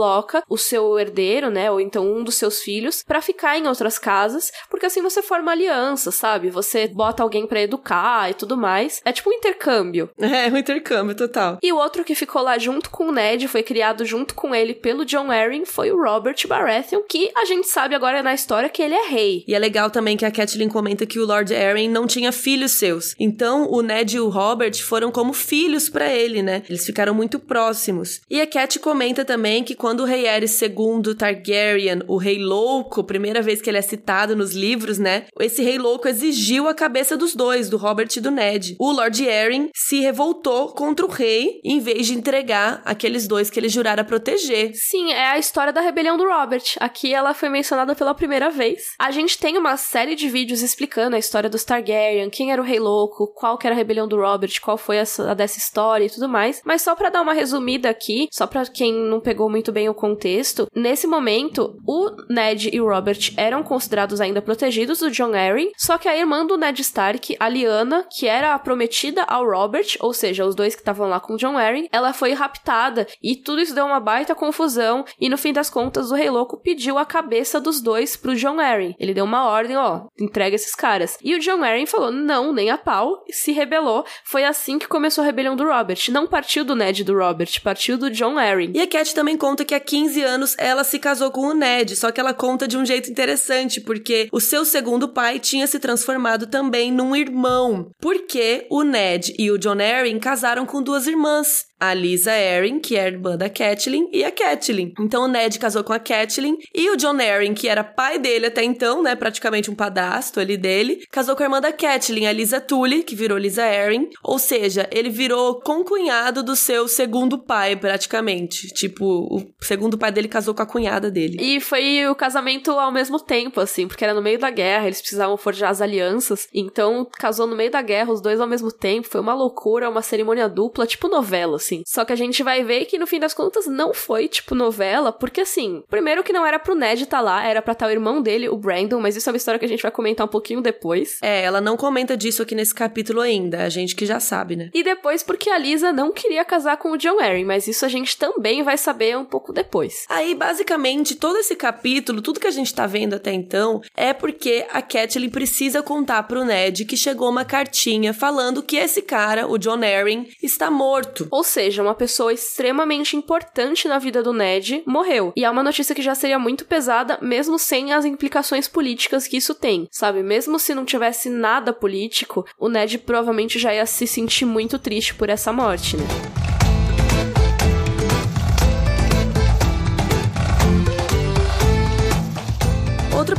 o 0.49 0.57
seu 0.57 0.99
herdeiro, 0.99 1.51
né, 1.51 1.71
ou 1.71 1.81
então 1.81 2.07
um 2.07 2.23
dos 2.23 2.37
seus 2.37 2.61
filhos, 2.61 3.03
para 3.03 3.23
ficar 3.23 3.59
em 3.59 3.67
outras 3.67 3.99
casas, 3.99 4.51
porque 4.71 4.87
assim 4.87 5.03
você 5.03 5.23
forma 5.23 5.53
aliança, 5.53 6.11
sabe? 6.11 6.51
Você 6.51 6.89
bota 6.89 7.23
alguém 7.23 7.47
para 7.47 7.63
educar 7.63 8.31
e 8.31 8.35
tudo 8.35 8.57
mais. 8.57 9.01
É 9.05 9.13
tipo 9.13 9.31
um 9.31 9.33
intercâmbio. 9.33 10.11
É, 10.33 10.49
um 10.49 10.57
intercâmbio 10.57 11.15
total. 11.15 11.59
E 11.63 11.71
o 11.73 11.77
outro 11.77 12.05
que 12.05 12.15
ficou 12.15 12.41
lá 12.41 12.57
junto 12.57 12.89
com 12.89 13.09
o 13.09 13.13
Ned, 13.13 13.47
foi 13.49 13.63
criado 13.63 14.03
junto 14.05 14.35
com 14.35 14.55
ele 14.55 14.73
pelo 14.73 15.05
John 15.05 15.31
Arryn, 15.31 15.67
foi 15.67 15.93
o 15.93 16.03
Robert 16.03 16.37
Baratheon, 16.49 17.03
que 17.03 17.31
a 17.37 17.45
gente 17.45 17.69
sabe 17.69 17.95
agora 17.95 18.23
na 18.23 18.33
história 18.33 18.71
que 18.71 18.81
ele 18.81 18.95
é 18.95 19.09
rei. 19.09 19.45
E 19.47 19.55
é 19.55 19.59
legal 19.59 19.91
também 19.91 20.17
que 20.17 20.25
a 20.25 20.31
Catelyn 20.31 20.71
comenta 20.71 21.05
que 21.05 21.19
o 21.19 21.27
Lord 21.27 21.55
Arryn 21.55 21.91
não 21.91 22.07
tinha 22.07 22.33
filhos 22.33 22.73
seus. 22.73 23.15
Então, 23.21 23.71
o 23.71 23.83
Ned 23.83 24.17
e 24.17 24.21
o 24.21 24.31
Robert 24.31 24.75
foram 24.83 25.13
como 25.13 25.35
filhos 25.35 25.89
para 25.89 26.11
ele, 26.11 26.43
né? 26.43 26.63
Eles 26.69 26.87
ficaram 26.87 27.15
muito 27.15 27.39
próximos. 27.39 28.21
E 28.31 28.41
a 28.41 28.47
Cat 28.47 28.79
comenta 28.79 29.25
também 29.25 29.63
que 29.63 29.75
quando 29.83 30.05
o 30.05 30.07
rei 30.07 30.29
Aerys 30.29 30.63
II 30.63 31.13
Targaryen, 31.19 32.03
o 32.07 32.17
rei 32.17 32.39
louco, 32.39 33.03
primeira 33.03 33.43
vez 33.43 33.61
que 33.61 33.69
ele 33.69 33.79
é 33.79 33.83
citado 33.83 34.37
nos 34.37 34.55
livros, 34.55 34.97
né? 34.97 35.25
Esse 35.41 35.61
rei 35.61 35.77
louco 35.77 36.07
exigiu 36.07 36.69
a 36.69 36.75
cabeça 36.75 37.17
dos 37.17 37.35
dois, 37.35 37.69
do 37.69 37.77
Robert 37.77 38.07
e 38.17 38.21
do 38.21 38.31
Ned. 38.31 38.77
O 38.79 38.93
Lord 38.93 39.29
Arryn 39.29 39.71
se 39.75 39.99
revoltou 39.99 40.69
contra 40.69 41.05
o 41.05 41.09
rei 41.09 41.61
em 41.65 41.81
vez 41.81 42.07
de 42.07 42.15
entregar 42.15 42.81
aqueles 42.85 43.27
dois 43.27 43.51
que 43.51 43.59
ele 43.59 43.69
jurara 43.69 44.05
proteger. 44.05 44.71
Sim, 44.75 45.11
é 45.11 45.31
a 45.31 45.39
história 45.39 45.73
da 45.73 45.81
rebelião 45.81 46.17
do 46.17 46.29
Robert. 46.29 46.63
Aqui 46.79 47.13
ela 47.13 47.35
foi 47.35 47.49
mencionada 47.49 47.97
pela 47.97 48.15
primeira 48.15 48.51
vez. 48.51 48.93
A 49.01 49.11
gente 49.11 49.37
tem 49.37 49.59
uma 49.59 49.77
série 49.77 50.15
de 50.15 50.29
vídeos 50.29 50.63
explicando 50.63 51.17
a 51.17 51.19
história 51.19 51.51
dos 51.51 51.65
Targaryen, 51.65 52.31
quem 52.31 52.53
era 52.53 52.63
o 52.63 52.65
rei 52.65 52.79
louco, 52.79 53.35
qual 53.35 53.59
que 53.59 53.67
era 53.67 53.75
a 53.75 53.79
rebelião 53.79 54.07
do 54.07 54.21
Robert, 54.21 54.53
qual 54.63 54.79
foi 54.79 55.01
a 55.01 55.35
dessa 55.35 55.59
história 55.59 56.05
e 56.05 56.11
tudo 56.11 56.29
mais. 56.29 56.63
Mas 56.65 56.83
só 56.83 56.95
para 56.95 57.11
dar 57.11 57.21
uma 57.21 57.35
resumida 57.35 57.91
aqui, 57.91 58.29
só 58.31 58.47
para 58.47 58.65
quem 58.67 58.95
não 58.95 59.21
pegou 59.21 59.51
muito 59.51 59.72
bem 59.73 59.89
o 59.89 59.95
contexto, 59.95 60.69
nesse 60.75 61.07
momento 61.07 61.77
o 61.87 62.11
Ned 62.29 62.71
e 62.73 62.81
o 62.81 62.89
Robert 62.89 63.33
eram 63.37 63.63
considerados 63.63 64.21
ainda 64.21 64.41
protegidos 64.41 65.01
do 65.01 65.11
John 65.11 65.35
Arryn, 65.35 65.71
só 65.77 65.99
que 65.99 66.09
a 66.09 66.17
irmã 66.17 66.47
do 66.47 66.57
Ned 66.57 66.81
Stark, 66.81 67.37
a 67.41 67.49
Lyanna, 67.49 68.07
que 68.11 68.27
era 68.27 68.55
a 68.55 68.59
prometida 68.59 69.23
ao 69.25 69.45
Robert, 69.45 69.97
ou 70.01 70.13
seja, 70.13 70.45
os 70.45 70.55
dois 70.55 70.75
que 70.75 70.81
estavam 70.81 71.09
lá 71.09 71.19
com 71.19 71.35
o 71.35 71.37
John 71.37 71.57
Arryn, 71.57 71.89
ela 71.91 72.13
foi 72.13 72.33
raptada 72.33 73.07
e 73.23 73.37
tudo 73.37 73.61
isso 73.61 73.75
deu 73.75 73.87
uma 73.87 74.01
baita 74.01 74.35
confusão 74.35 75.05
e 75.21 75.29
no 75.29 75.39
fim 75.39 75.53
das 75.53 75.71
contas 75.71 76.11
o 76.11 76.15
Rei 76.15 76.31
Louco 76.31 76.61
pediu 76.61 76.99
a 76.99 77.05
cabeça 77.05 77.61
dos 77.61 77.81
dois 77.81 78.17
pro 78.17 78.37
John 78.37 78.61
Arryn. 78.61 78.95
Ele 78.99 79.15
deu 79.15 79.25
uma 79.25 79.47
ordem, 79.47 79.77
ó, 79.77 80.07
entrega 80.21 80.55
esses 80.55 80.75
caras. 80.75 81.19
E 81.23 81.35
o 81.35 81.39
John 81.39 81.63
Arryn 81.63 81.87
falou: 81.87 82.11
"Não, 82.11 82.53
nem 82.53 82.71
a 82.71 82.79
pau", 82.79 83.25
se 83.31 83.53
rebelou. 83.53 84.05
Foi 84.25 84.45
assim 84.45 84.79
que 84.79 84.89
começou 84.89 85.23
a 85.23 85.27
rebelião 85.27 85.57
do 85.57 85.65
Robert. 85.65 85.99
Não 86.11 86.27
partiu 86.27 86.65
do 86.65 86.75
Ned 86.75 87.03
e 87.03 87.05
do 87.05 87.17
Robert, 87.17 87.51
partiu 87.63 87.97
do 87.97 88.11
John 88.11 88.39
Arryn. 88.39 88.73
E 88.75 88.81
a 88.81 88.87
Cat 88.87 89.15
também 89.15 89.37
conta 89.37 89.52
que 89.57 89.75
há 89.75 89.81
15 89.81 90.23
anos 90.23 90.55
ela 90.59 90.85
se 90.85 90.99
casou 90.99 91.31
com 91.31 91.43
o 91.43 91.55
Ned, 91.55 91.95
só 91.97 92.11
que 92.11 92.21
ela 92.21 92.33
conta 92.33 92.67
de 92.67 92.77
um 92.77 92.87
jeito 92.87 93.11
interessante, 93.11 93.81
porque 93.81 94.29
o 94.33 94.41
seu 94.41 94.65
segundo 94.65 95.09
pai 95.09 95.39
tinha 95.39 95.67
se 95.67 95.79
transformado 95.79 96.47
também 96.47 96.91
num 96.91 97.15
irmão. 97.15 97.91
Porque 98.01 98.67
o 98.71 98.83
Ned 98.83 99.35
e 99.39 99.51
o 99.51 99.59
John 99.59 99.79
Arryn 99.81 100.19
casaram 100.19 100.65
com 100.65 100.83
duas 100.83 101.07
irmãs 101.07 101.73
a 101.83 101.93
Lisa 101.95 102.31
Arryn, 102.31 102.79
que 102.79 102.97
é 102.97 103.09
irmã 103.09 103.37
da 103.37 103.51
Catelyn, 103.51 104.09
e 104.13 104.23
a 104.23 104.31
Catelyn. 104.31 104.93
Então 105.01 105.25
o 105.25 105.27
Ned 105.27 105.59
casou 105.59 105.83
com 105.83 105.93
a 105.93 105.99
Catelyn 105.99 106.57
e 106.73 106.89
o 106.91 106.97
John 106.97 107.19
Arryn, 107.21 107.55
que 107.55 107.67
era 107.67 107.83
pai 107.83 108.21
dele 108.21 108.47
até 108.47 108.63
então, 108.63 109.03
né, 109.03 109.17
praticamente 109.17 109.69
um 109.69 109.75
padastro 109.75 110.41
ali 110.41 110.57
dele, 110.57 111.05
casou 111.11 111.35
com 111.35 111.43
a 111.43 111.47
irmã 111.47 111.61
da 111.61 111.73
Catelyn, 111.73 112.27
a 112.27 112.33
Lisa 112.33 112.61
Tully, 112.61 113.03
que 113.03 113.17
virou 113.17 113.37
Lisa 113.37 113.65
Arryn. 113.65 114.09
Ou 114.23 114.39
seja, 114.39 114.89
ele 114.93 115.11
virou 115.11 115.61
concunhado 115.61 116.45
do 116.45 116.55
seu 116.55 116.87
segundo 116.87 117.37
pai, 117.37 117.75
praticamente. 117.75 118.69
Tipo, 118.69 119.42
o 119.61 119.65
segundo 119.65 119.99
pai 119.99 120.13
dele 120.13 120.29
casou 120.29 120.55
com 120.55 120.63
a 120.63 120.67
cunhada 120.67 121.11
dele. 121.11 121.37
E 121.41 121.61
foi 121.61 122.07
o 122.07 122.15
casamento 122.15 122.73
ao 122.73 122.93
mesmo 122.93 123.19
tempo, 123.19 123.61
assim, 123.61 123.87
porque 123.87 124.05
era 124.05 124.15
no 124.15 124.23
meio 124.23 124.39
da 124.39 124.51
guerra, 124.51 124.87
eles 124.87 125.01
precisavam 125.01 125.37
forjar 125.37 125.71
as 125.71 125.81
alianças. 125.81 126.49
Então, 126.53 127.07
casou 127.19 127.47
no 127.47 127.57
meio 127.57 127.71
da 127.71 127.83
guerra, 127.83 128.13
os 128.13 128.21
dois 128.21 128.41
ao 128.41 128.47
mesmo 128.47 128.71
tempo. 128.71 129.09
Foi 129.09 129.21
uma 129.21 129.35
loucura, 129.35 129.91
uma 129.91 130.03
cerimônia 130.03 130.49
dupla, 130.49 130.87
tipo 130.87 131.09
novela, 131.09 131.57
assim. 131.57 131.83
Só 131.87 132.05
que 132.05 132.13
a 132.13 132.17
gente 132.17 132.43
vai 132.43 132.63
ver 132.63 132.85
que 132.87 132.99
no 132.99 133.07
fim 133.07 133.19
das 133.19 133.35
contas 133.35 133.67
não 133.67 133.93
foi 133.93 134.29
tipo 134.29 134.55
novela, 134.55 135.13
porque 135.13 135.43
assim, 135.43 135.83
primeiro 135.89 136.23
que 136.23 136.33
não 136.33 136.47
era 136.47 136.59
pro 136.59 136.75
Ned 136.75 137.03
estar 137.03 137.19
tá 137.19 137.23
lá, 137.23 137.45
era 137.45 137.63
pra 137.63 137.73
estar 137.73 137.87
tá 137.87 137.91
o 137.91 137.93
irmão 137.93 138.23
dele, 138.23 138.49
o 138.49 138.57
Brandon, 138.57 139.01
mas 139.01 139.17
isso 139.17 139.29
é 139.29 139.33
uma 139.33 139.37
história 139.37 139.59
que 139.59 139.65
a 139.65 139.69
gente 139.69 139.83
vai 139.83 139.91
comentar 139.91 140.27
um 140.27 140.31
pouquinho 140.31 140.61
depois. 140.61 141.19
É, 141.23 141.43
ela 141.43 141.61
não 141.61 141.77
comenta 141.77 142.17
disso 142.17 142.43
aqui 142.43 142.55
nesse 142.55 142.75
capítulo 142.75 143.21
ainda, 143.21 143.65
a 143.65 143.69
gente 143.69 143.95
que 143.95 144.07
já 144.07 144.21
sabe, 144.21 144.57
né? 144.57 144.71
E 144.75 144.83
depois 144.83 145.23
porque 145.23 145.51
a 145.51 145.59
Lisa 145.59 145.93
não 145.93 146.13
queria 146.13 146.45
casar 146.45 146.77
com 146.77 146.93
o 146.93 146.97
John 146.97 147.21
Arryn, 147.21 147.45
mas 147.45 147.67
isso 147.67 147.85
a 147.85 147.89
gente 147.89 148.17
também 148.17 148.63
vai 148.63 148.77
saber 148.77 149.17
um 149.17 149.25
pouco 149.33 149.53
depois. 149.53 150.05
Aí, 150.09 150.35
basicamente, 150.35 151.17
todo 151.17 151.39
esse 151.39 151.57
capítulo, 151.57 152.21
tudo 152.21 152.39
que 152.39 152.47
a 152.47 152.53
gente 152.59 152.75
tá 152.75 152.87
vendo 152.87 153.15
até 153.15 153.33
então, 153.33 153.81
é 153.97 154.13
porque 154.13 154.67
a 154.71 154.83
Catelyn 154.83 155.31
precisa 155.31 155.83
contar 155.83 156.23
pro 156.25 156.45
Ned 156.45 156.85
que 156.85 156.97
chegou 156.97 157.31
uma 157.31 157.47
cartinha 157.47 158.13
falando 158.13 158.63
que 158.63 158.77
esse 158.77 159.01
cara, 159.01 159.49
o 159.51 159.57
John 159.57 159.81
Arryn, 159.83 160.27
está 160.43 160.71
morto. 160.71 161.27
Ou 161.31 161.43
seja, 161.43 161.63
seja, 161.73 161.83
uma 161.83 161.95
pessoa 161.95 162.33
extremamente 162.33 163.17
importante 163.17 163.89
na 163.89 163.99
vida 163.99 164.23
do 164.23 164.33
Ned 164.33 164.83
morreu. 164.87 165.33
E 165.35 165.45
é 165.45 165.51
uma 165.51 165.63
notícia 165.63 165.95
que 165.95 166.03
já 166.03 166.15
seria 166.15 166.39
muito 166.39 166.67
pesada, 166.67 167.19
mesmo 167.23 167.59
sem 167.59 167.93
as 167.93 168.05
implicações 168.05 168.69
políticas 168.69 169.27
que 169.27 169.37
isso 169.37 169.55
tem, 169.55 169.89
sabe? 169.91 170.23
Mesmo 170.23 170.59
se 170.59 170.75
não 170.75 170.85
tivesse 170.85 171.31
nada 171.31 171.73
político, 171.73 172.45
o 172.59 172.69
Ned 172.69 172.99
provavelmente 172.99 173.59
já 173.59 173.75
ia 173.75 173.87
se 173.87 174.07
sentir 174.07 174.45
muito 174.45 174.79
triste 174.79 175.15
por 175.15 175.31
essa 175.31 175.53
morte, 175.53 175.97
né? 175.97 176.42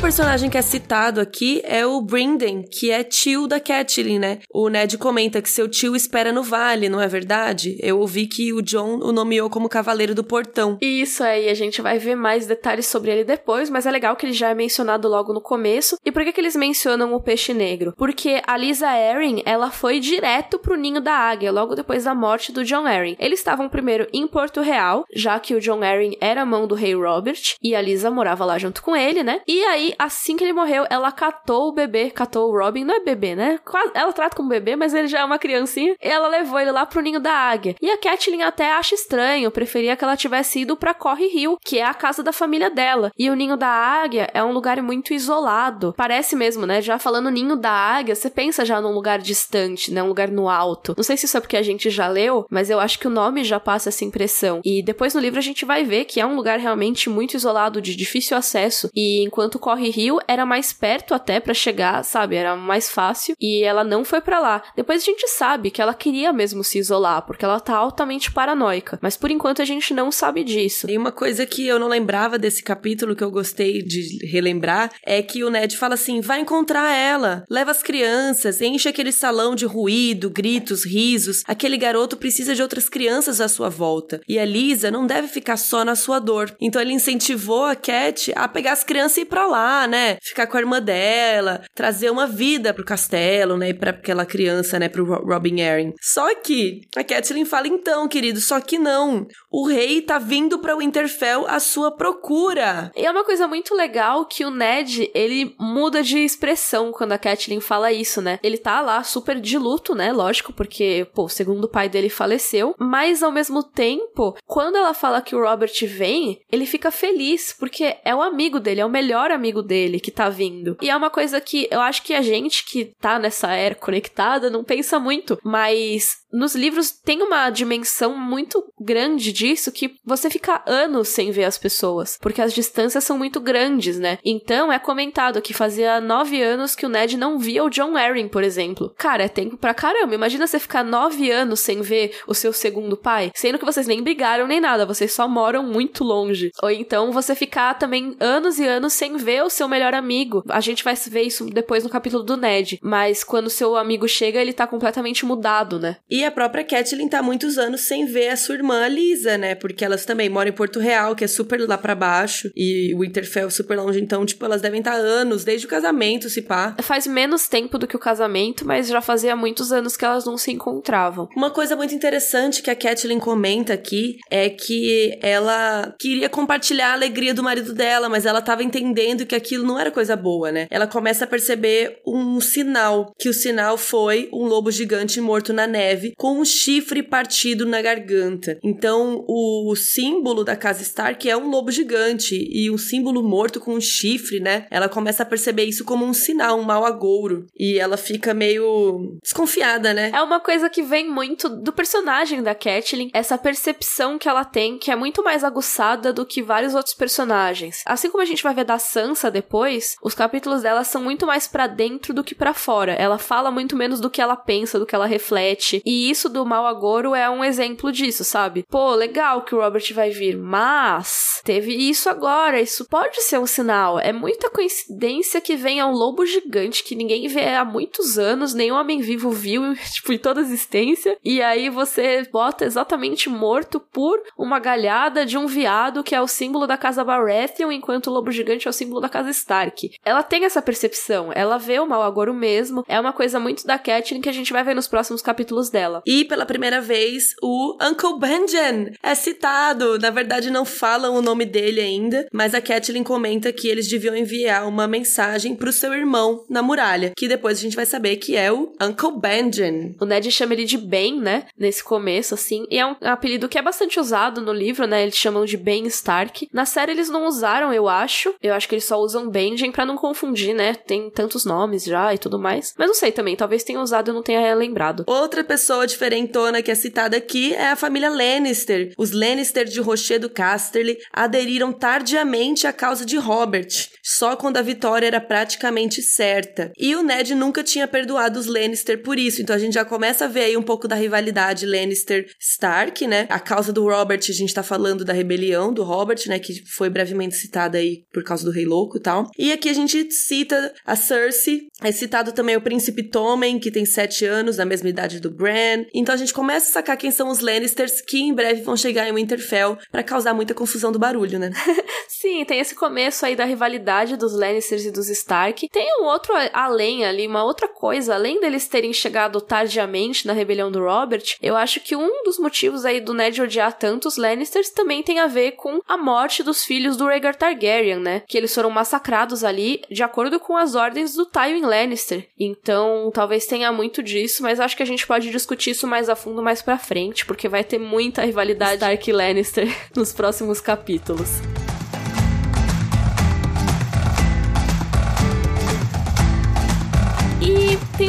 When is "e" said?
16.04-16.12, 27.64-27.74, 29.48-29.64, 36.02-36.08, 37.82-37.90, 43.18-43.30, 54.64-54.82, 58.94-59.24, 63.40-63.64, 70.90-70.98, 84.28-84.40, 89.18-89.22, 93.70-93.74, 102.96-103.06, 120.82-120.90, 148.58-148.66, 156.10-156.23, 162.56-162.94, 192.52-192.70, 197.58-197.78, 215.86-216.03, 231.24-231.42, 246.06-246.26, 262.70-262.78, 272.14-272.18, 274.08-274.12, 286.78-286.96, 298.98-299.02, 299.38-299.52, 314.86-314.92, 339.10-339.14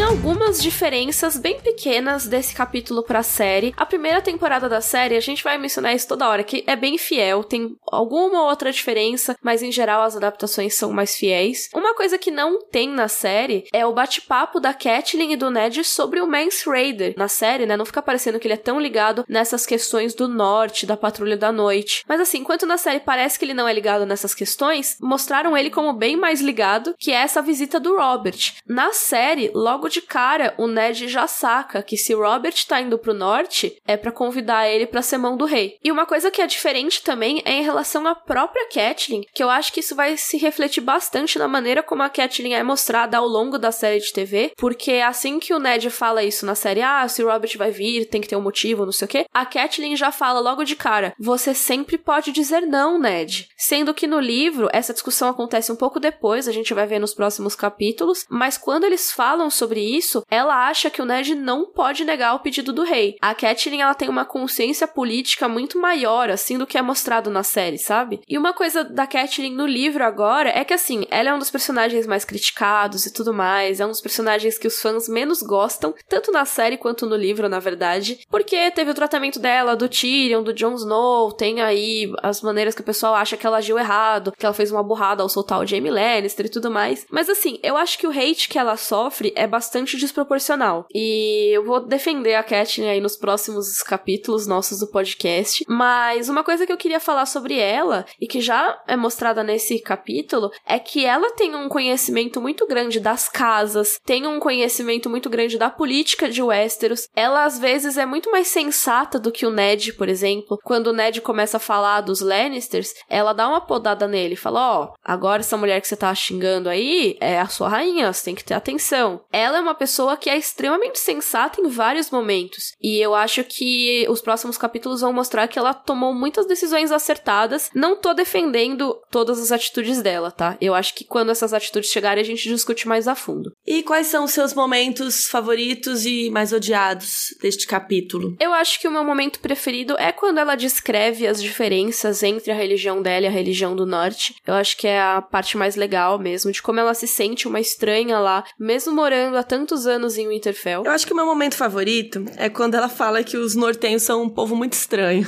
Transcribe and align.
Algumas 0.04 0.62
diferenças 0.62 1.38
bem 1.38 1.58
pequenas 1.60 2.26
desse 2.26 2.54
capítulo 2.54 3.02
pra 3.02 3.22
série. 3.22 3.72
A 3.76 3.86
primeira 3.86 4.20
temporada 4.20 4.68
da 4.68 4.80
série, 4.80 5.16
a 5.16 5.20
gente 5.20 5.42
vai 5.42 5.56
mencionar 5.56 5.94
isso 5.94 6.06
toda 6.06 6.28
hora, 6.28 6.44
que 6.44 6.62
é 6.66 6.76
bem 6.76 6.98
fiel, 6.98 7.42
tem 7.42 7.74
alguma 7.90 8.42
outra 8.44 8.70
diferença, 8.70 9.34
mas 9.42 9.62
em 9.62 9.72
geral 9.72 10.02
as 10.02 10.14
adaptações 10.14 10.74
são 10.74 10.92
mais 10.92 11.16
fiéis. 11.16 11.70
Uma 11.74 11.94
coisa 11.94 12.18
que 12.18 12.30
não 12.30 12.62
tem 12.66 12.88
na 12.88 13.08
série 13.08 13.64
é 13.72 13.86
o 13.86 13.92
bate-papo 13.92 14.60
da 14.60 14.74
Catelyn 14.74 15.32
e 15.32 15.36
do 15.36 15.50
Ned 15.50 15.82
sobre 15.84 16.20
o 16.20 16.26
Mance 16.26 16.68
Raider. 16.68 17.14
Na 17.16 17.28
série, 17.28 17.64
né, 17.64 17.76
não 17.76 17.86
fica 17.86 18.02
parecendo 18.02 18.38
que 18.38 18.46
ele 18.46 18.54
é 18.54 18.58
tão 18.58 18.78
ligado 18.78 19.24
nessas 19.26 19.64
questões 19.64 20.14
do 20.14 20.28
norte, 20.28 20.86
da 20.86 20.98
patrulha 20.98 21.36
da 21.36 21.50
noite. 21.50 22.04
Mas 22.06 22.20
assim, 22.20 22.38
enquanto 22.38 22.66
na 22.66 22.76
série 22.76 23.00
parece 23.00 23.38
que 23.38 23.44
ele 23.44 23.54
não 23.54 23.66
é 23.66 23.72
ligado 23.72 24.04
nessas 24.04 24.34
questões, 24.34 24.98
mostraram 25.00 25.56
ele 25.56 25.70
como 25.70 25.94
bem 25.94 26.14
mais 26.14 26.42
ligado, 26.42 26.94
que 26.98 27.10
é 27.10 27.16
essa 27.16 27.40
visita 27.40 27.80
do 27.80 27.96
Robert. 27.96 28.54
Na 28.68 28.92
série, 28.92 29.50
logo 29.54 29.88
de 29.88 29.93
cara, 30.00 30.54
o 30.58 30.66
Ned 30.66 31.08
já 31.08 31.26
saca 31.26 31.82
que 31.82 31.96
se 31.96 32.14
Robert 32.14 32.54
tá 32.66 32.80
indo 32.80 32.98
pro 32.98 33.14
norte, 33.14 33.76
é 33.86 33.96
para 33.96 34.12
convidar 34.12 34.68
ele 34.68 34.86
pra 34.86 35.02
ser 35.02 35.18
mão 35.18 35.36
do 35.36 35.44
rei. 35.44 35.76
E 35.82 35.90
uma 35.90 36.06
coisa 36.06 36.30
que 36.30 36.42
é 36.42 36.46
diferente 36.46 37.02
também 37.02 37.42
é 37.44 37.52
em 37.52 37.62
relação 37.62 38.06
à 38.06 38.14
própria 38.14 38.68
Catelyn, 38.68 39.22
que 39.32 39.42
eu 39.42 39.50
acho 39.50 39.72
que 39.72 39.80
isso 39.80 39.94
vai 39.94 40.16
se 40.16 40.36
refletir 40.36 40.82
bastante 40.82 41.38
na 41.38 41.48
maneira 41.48 41.82
como 41.82 42.02
a 42.02 42.08
Catelyn 42.08 42.54
é 42.54 42.62
mostrada 42.62 43.18
ao 43.18 43.26
longo 43.26 43.58
da 43.58 43.72
série 43.72 44.00
de 44.00 44.12
TV, 44.12 44.52
porque 44.56 44.92
assim 44.94 45.38
que 45.38 45.54
o 45.54 45.58
Ned 45.58 45.90
fala 45.90 46.22
isso 46.22 46.46
na 46.46 46.54
série, 46.54 46.82
ah, 46.82 47.06
se 47.08 47.22
Robert 47.22 47.56
vai 47.56 47.70
vir, 47.70 48.06
tem 48.06 48.20
que 48.20 48.28
ter 48.28 48.36
um 48.36 48.42
motivo, 48.42 48.84
não 48.84 48.92
sei 48.92 49.06
o 49.06 49.08
quê, 49.08 49.26
a 49.32 49.44
Catelyn 49.44 49.96
já 49.96 50.10
fala 50.10 50.40
logo 50.40 50.64
de 50.64 50.76
cara, 50.76 51.14
você 51.18 51.54
sempre 51.54 51.98
pode 51.98 52.32
dizer 52.32 52.62
não, 52.62 52.98
Ned. 52.98 53.48
Sendo 53.56 53.94
que 53.94 54.06
no 54.06 54.20
livro, 54.20 54.68
essa 54.72 54.92
discussão 54.92 55.28
acontece 55.28 55.70
um 55.70 55.76
pouco 55.76 56.00
depois, 56.00 56.48
a 56.48 56.52
gente 56.52 56.74
vai 56.74 56.86
ver 56.86 56.98
nos 56.98 57.14
próximos 57.14 57.54
capítulos, 57.54 58.24
mas 58.28 58.58
quando 58.58 58.84
eles 58.84 59.12
falam 59.12 59.50
sobre 59.50 59.80
isso, 59.84 60.24
ela 60.30 60.68
acha 60.68 60.90
que 60.90 61.02
o 61.02 61.04
Ned 61.04 61.34
não 61.34 61.66
pode 61.66 62.04
negar 62.04 62.34
o 62.34 62.40
pedido 62.40 62.72
do 62.72 62.82
rei. 62.82 63.16
A 63.20 63.34
Catelyn, 63.34 63.80
ela 63.80 63.94
tem 63.94 64.08
uma 64.08 64.24
consciência 64.24 64.86
política 64.86 65.48
muito 65.48 65.78
maior, 65.78 66.30
assim, 66.30 66.58
do 66.58 66.66
que 66.66 66.78
é 66.78 66.82
mostrado 66.82 67.30
na 67.30 67.42
série, 67.42 67.78
sabe? 67.78 68.20
E 68.28 68.38
uma 68.38 68.52
coisa 68.52 68.84
da 68.84 69.06
Catelyn 69.06 69.54
no 69.54 69.66
livro 69.66 70.04
agora 70.04 70.50
é 70.50 70.64
que, 70.64 70.74
assim, 70.74 71.06
ela 71.10 71.30
é 71.30 71.34
um 71.34 71.38
dos 71.38 71.50
personagens 71.50 72.06
mais 72.06 72.24
criticados 72.24 73.06
e 73.06 73.12
tudo 73.12 73.32
mais, 73.32 73.80
é 73.80 73.86
um 73.86 73.90
dos 73.90 74.00
personagens 74.00 74.58
que 74.58 74.66
os 74.66 74.80
fãs 74.80 75.08
menos 75.08 75.42
gostam, 75.42 75.94
tanto 76.08 76.32
na 76.32 76.44
série 76.44 76.76
quanto 76.76 77.06
no 77.06 77.16
livro, 77.16 77.48
na 77.48 77.58
verdade, 77.58 78.20
porque 78.30 78.70
teve 78.70 78.90
o 78.90 78.94
tratamento 78.94 79.38
dela, 79.38 79.76
do 79.76 79.88
Tyrion, 79.88 80.42
do 80.42 80.52
Jon 80.52 80.74
Snow, 80.74 81.32
tem 81.32 81.60
aí 81.60 82.12
as 82.22 82.40
maneiras 82.40 82.74
que 82.74 82.80
o 82.80 82.84
pessoal 82.84 83.14
acha 83.14 83.36
que 83.36 83.46
ela 83.46 83.58
agiu 83.58 83.78
errado, 83.78 84.32
que 84.32 84.44
ela 84.44 84.54
fez 84.54 84.70
uma 84.70 84.82
burrada 84.82 85.22
ao 85.22 85.28
soltar 85.28 85.60
o 85.60 85.66
Jaime 85.66 85.90
Lannister 85.90 86.46
e 86.46 86.50
tudo 86.50 86.70
mais. 86.70 87.06
Mas 87.10 87.28
assim, 87.28 87.58
eu 87.62 87.76
acho 87.76 87.98
que 87.98 88.06
o 88.06 88.10
hate 88.10 88.48
que 88.48 88.58
ela 88.58 88.76
sofre 88.76 89.32
é 89.36 89.46
bastante 89.46 89.73
desproporcional. 89.82 90.86
E 90.94 91.50
eu 91.52 91.64
vou 91.64 91.80
defender 91.80 92.34
a 92.34 92.42
Katniss 92.42 92.88
aí 92.88 93.00
nos 93.00 93.16
próximos 93.16 93.82
capítulos 93.82 94.46
nossos 94.46 94.78
do 94.78 94.86
podcast. 94.86 95.64
Mas 95.68 96.28
uma 96.28 96.44
coisa 96.44 96.66
que 96.66 96.72
eu 96.72 96.76
queria 96.76 97.00
falar 97.00 97.26
sobre 97.26 97.58
ela, 97.58 98.04
e 98.20 98.26
que 98.26 98.40
já 98.40 98.80
é 98.86 98.96
mostrada 98.96 99.42
nesse 99.42 99.78
capítulo, 99.80 100.50
é 100.66 100.78
que 100.78 101.04
ela 101.04 101.32
tem 101.32 101.54
um 101.54 101.68
conhecimento 101.68 102.40
muito 102.40 102.66
grande 102.66 103.00
das 103.00 103.28
casas, 103.28 103.98
tem 104.04 104.26
um 104.26 104.38
conhecimento 104.38 105.10
muito 105.10 105.28
grande 105.28 105.58
da 105.58 105.70
política 105.70 106.28
de 106.28 106.42
Westeros. 106.42 107.08
Ela, 107.14 107.44
às 107.44 107.58
vezes, 107.58 107.98
é 107.98 108.06
muito 108.06 108.30
mais 108.30 108.48
sensata 108.48 109.18
do 109.18 109.32
que 109.32 109.46
o 109.46 109.50
Ned, 109.50 109.94
por 109.94 110.08
exemplo. 110.08 110.58
Quando 110.62 110.88
o 110.88 110.92
Ned 110.92 111.20
começa 111.20 111.56
a 111.56 111.60
falar 111.60 112.00
dos 112.02 112.20
Lannisters, 112.20 112.94
ela 113.08 113.32
dá 113.32 113.48
uma 113.48 113.60
podada 113.60 114.06
nele, 114.06 114.36
fala: 114.36 114.78
Ó, 114.78 114.84
oh, 114.84 114.94
agora 115.04 115.40
essa 115.40 115.56
mulher 115.56 115.80
que 115.80 115.88
você 115.88 115.96
tá 115.96 116.14
xingando 116.14 116.68
aí 116.68 117.16
é 117.20 117.40
a 117.40 117.48
sua 117.48 117.68
rainha, 117.68 118.12
você 118.12 118.24
tem 118.24 118.34
que 118.34 118.44
ter 118.44 118.54
atenção 118.54 119.24
ela 119.32 119.58
é 119.58 119.60
uma 119.64 119.74
pessoa 119.74 120.16
que 120.16 120.30
é 120.30 120.36
extremamente 120.36 120.98
sensata 120.98 121.60
em 121.60 121.68
vários 121.68 122.10
momentos. 122.10 122.72
E 122.80 122.98
eu 122.98 123.14
acho 123.14 123.42
que 123.44 124.06
os 124.08 124.20
próximos 124.20 124.56
capítulos 124.56 125.00
vão 125.00 125.12
mostrar 125.12 125.48
que 125.48 125.58
ela 125.58 125.74
tomou 125.74 126.14
muitas 126.14 126.46
decisões 126.46 126.92
acertadas. 126.92 127.70
Não 127.74 127.96
tô 127.96 128.14
defendendo 128.14 128.96
todas 129.10 129.40
as 129.40 129.50
atitudes 129.50 130.00
dela, 130.02 130.30
tá? 130.30 130.56
Eu 130.60 130.74
acho 130.74 130.94
que 130.94 131.04
quando 131.04 131.30
essas 131.30 131.52
atitudes 131.52 131.90
chegarem, 131.90 132.22
a 132.22 132.26
gente 132.26 132.48
discute 132.48 132.86
mais 132.86 133.08
a 133.08 133.14
fundo. 133.14 133.52
E 133.66 133.82
quais 133.82 134.06
são 134.06 134.24
os 134.24 134.30
seus 134.30 134.54
momentos 134.54 135.26
favoritos 135.26 136.06
e 136.06 136.30
mais 136.30 136.52
odiados 136.52 137.34
deste 137.40 137.66
capítulo? 137.66 138.36
Eu 138.38 138.52
acho 138.52 138.80
que 138.80 138.88
o 138.88 138.92
meu 138.92 139.04
momento 139.04 139.40
preferido 139.40 139.96
é 139.98 140.12
quando 140.12 140.38
ela 140.38 140.54
descreve 140.54 141.26
as 141.26 141.42
diferenças 141.42 142.22
entre 142.22 142.52
a 142.52 142.54
religião 142.54 143.02
dela 143.02 143.26
e 143.26 143.28
a 143.28 143.32
religião 143.32 143.74
do 143.74 143.86
norte. 143.86 144.34
Eu 144.46 144.54
acho 144.54 144.76
que 144.76 144.86
é 144.86 145.00
a 145.00 145.22
parte 145.22 145.56
mais 145.56 145.76
legal 145.76 146.18
mesmo, 146.18 146.52
de 146.52 146.62
como 146.62 146.80
ela 146.80 146.94
se 146.94 147.06
sente 147.06 147.48
uma 147.48 147.60
estranha 147.60 148.18
lá, 148.18 148.44
mesmo 148.58 148.92
morando 148.92 149.36
há 149.36 149.42
tantos 149.54 149.86
anos 149.86 150.18
em 150.18 150.26
Winterfell. 150.26 150.82
Eu 150.84 150.90
acho 150.90 151.06
que 151.06 151.12
o 151.12 151.16
meu 151.16 151.24
momento 151.24 151.54
favorito 151.54 152.24
é 152.36 152.48
quando 152.48 152.74
ela 152.74 152.88
fala 152.88 153.22
que 153.22 153.36
os 153.36 153.54
nortenhos 153.54 154.02
são 154.02 154.24
um 154.24 154.28
povo 154.28 154.56
muito 154.56 154.72
estranho. 154.72 155.24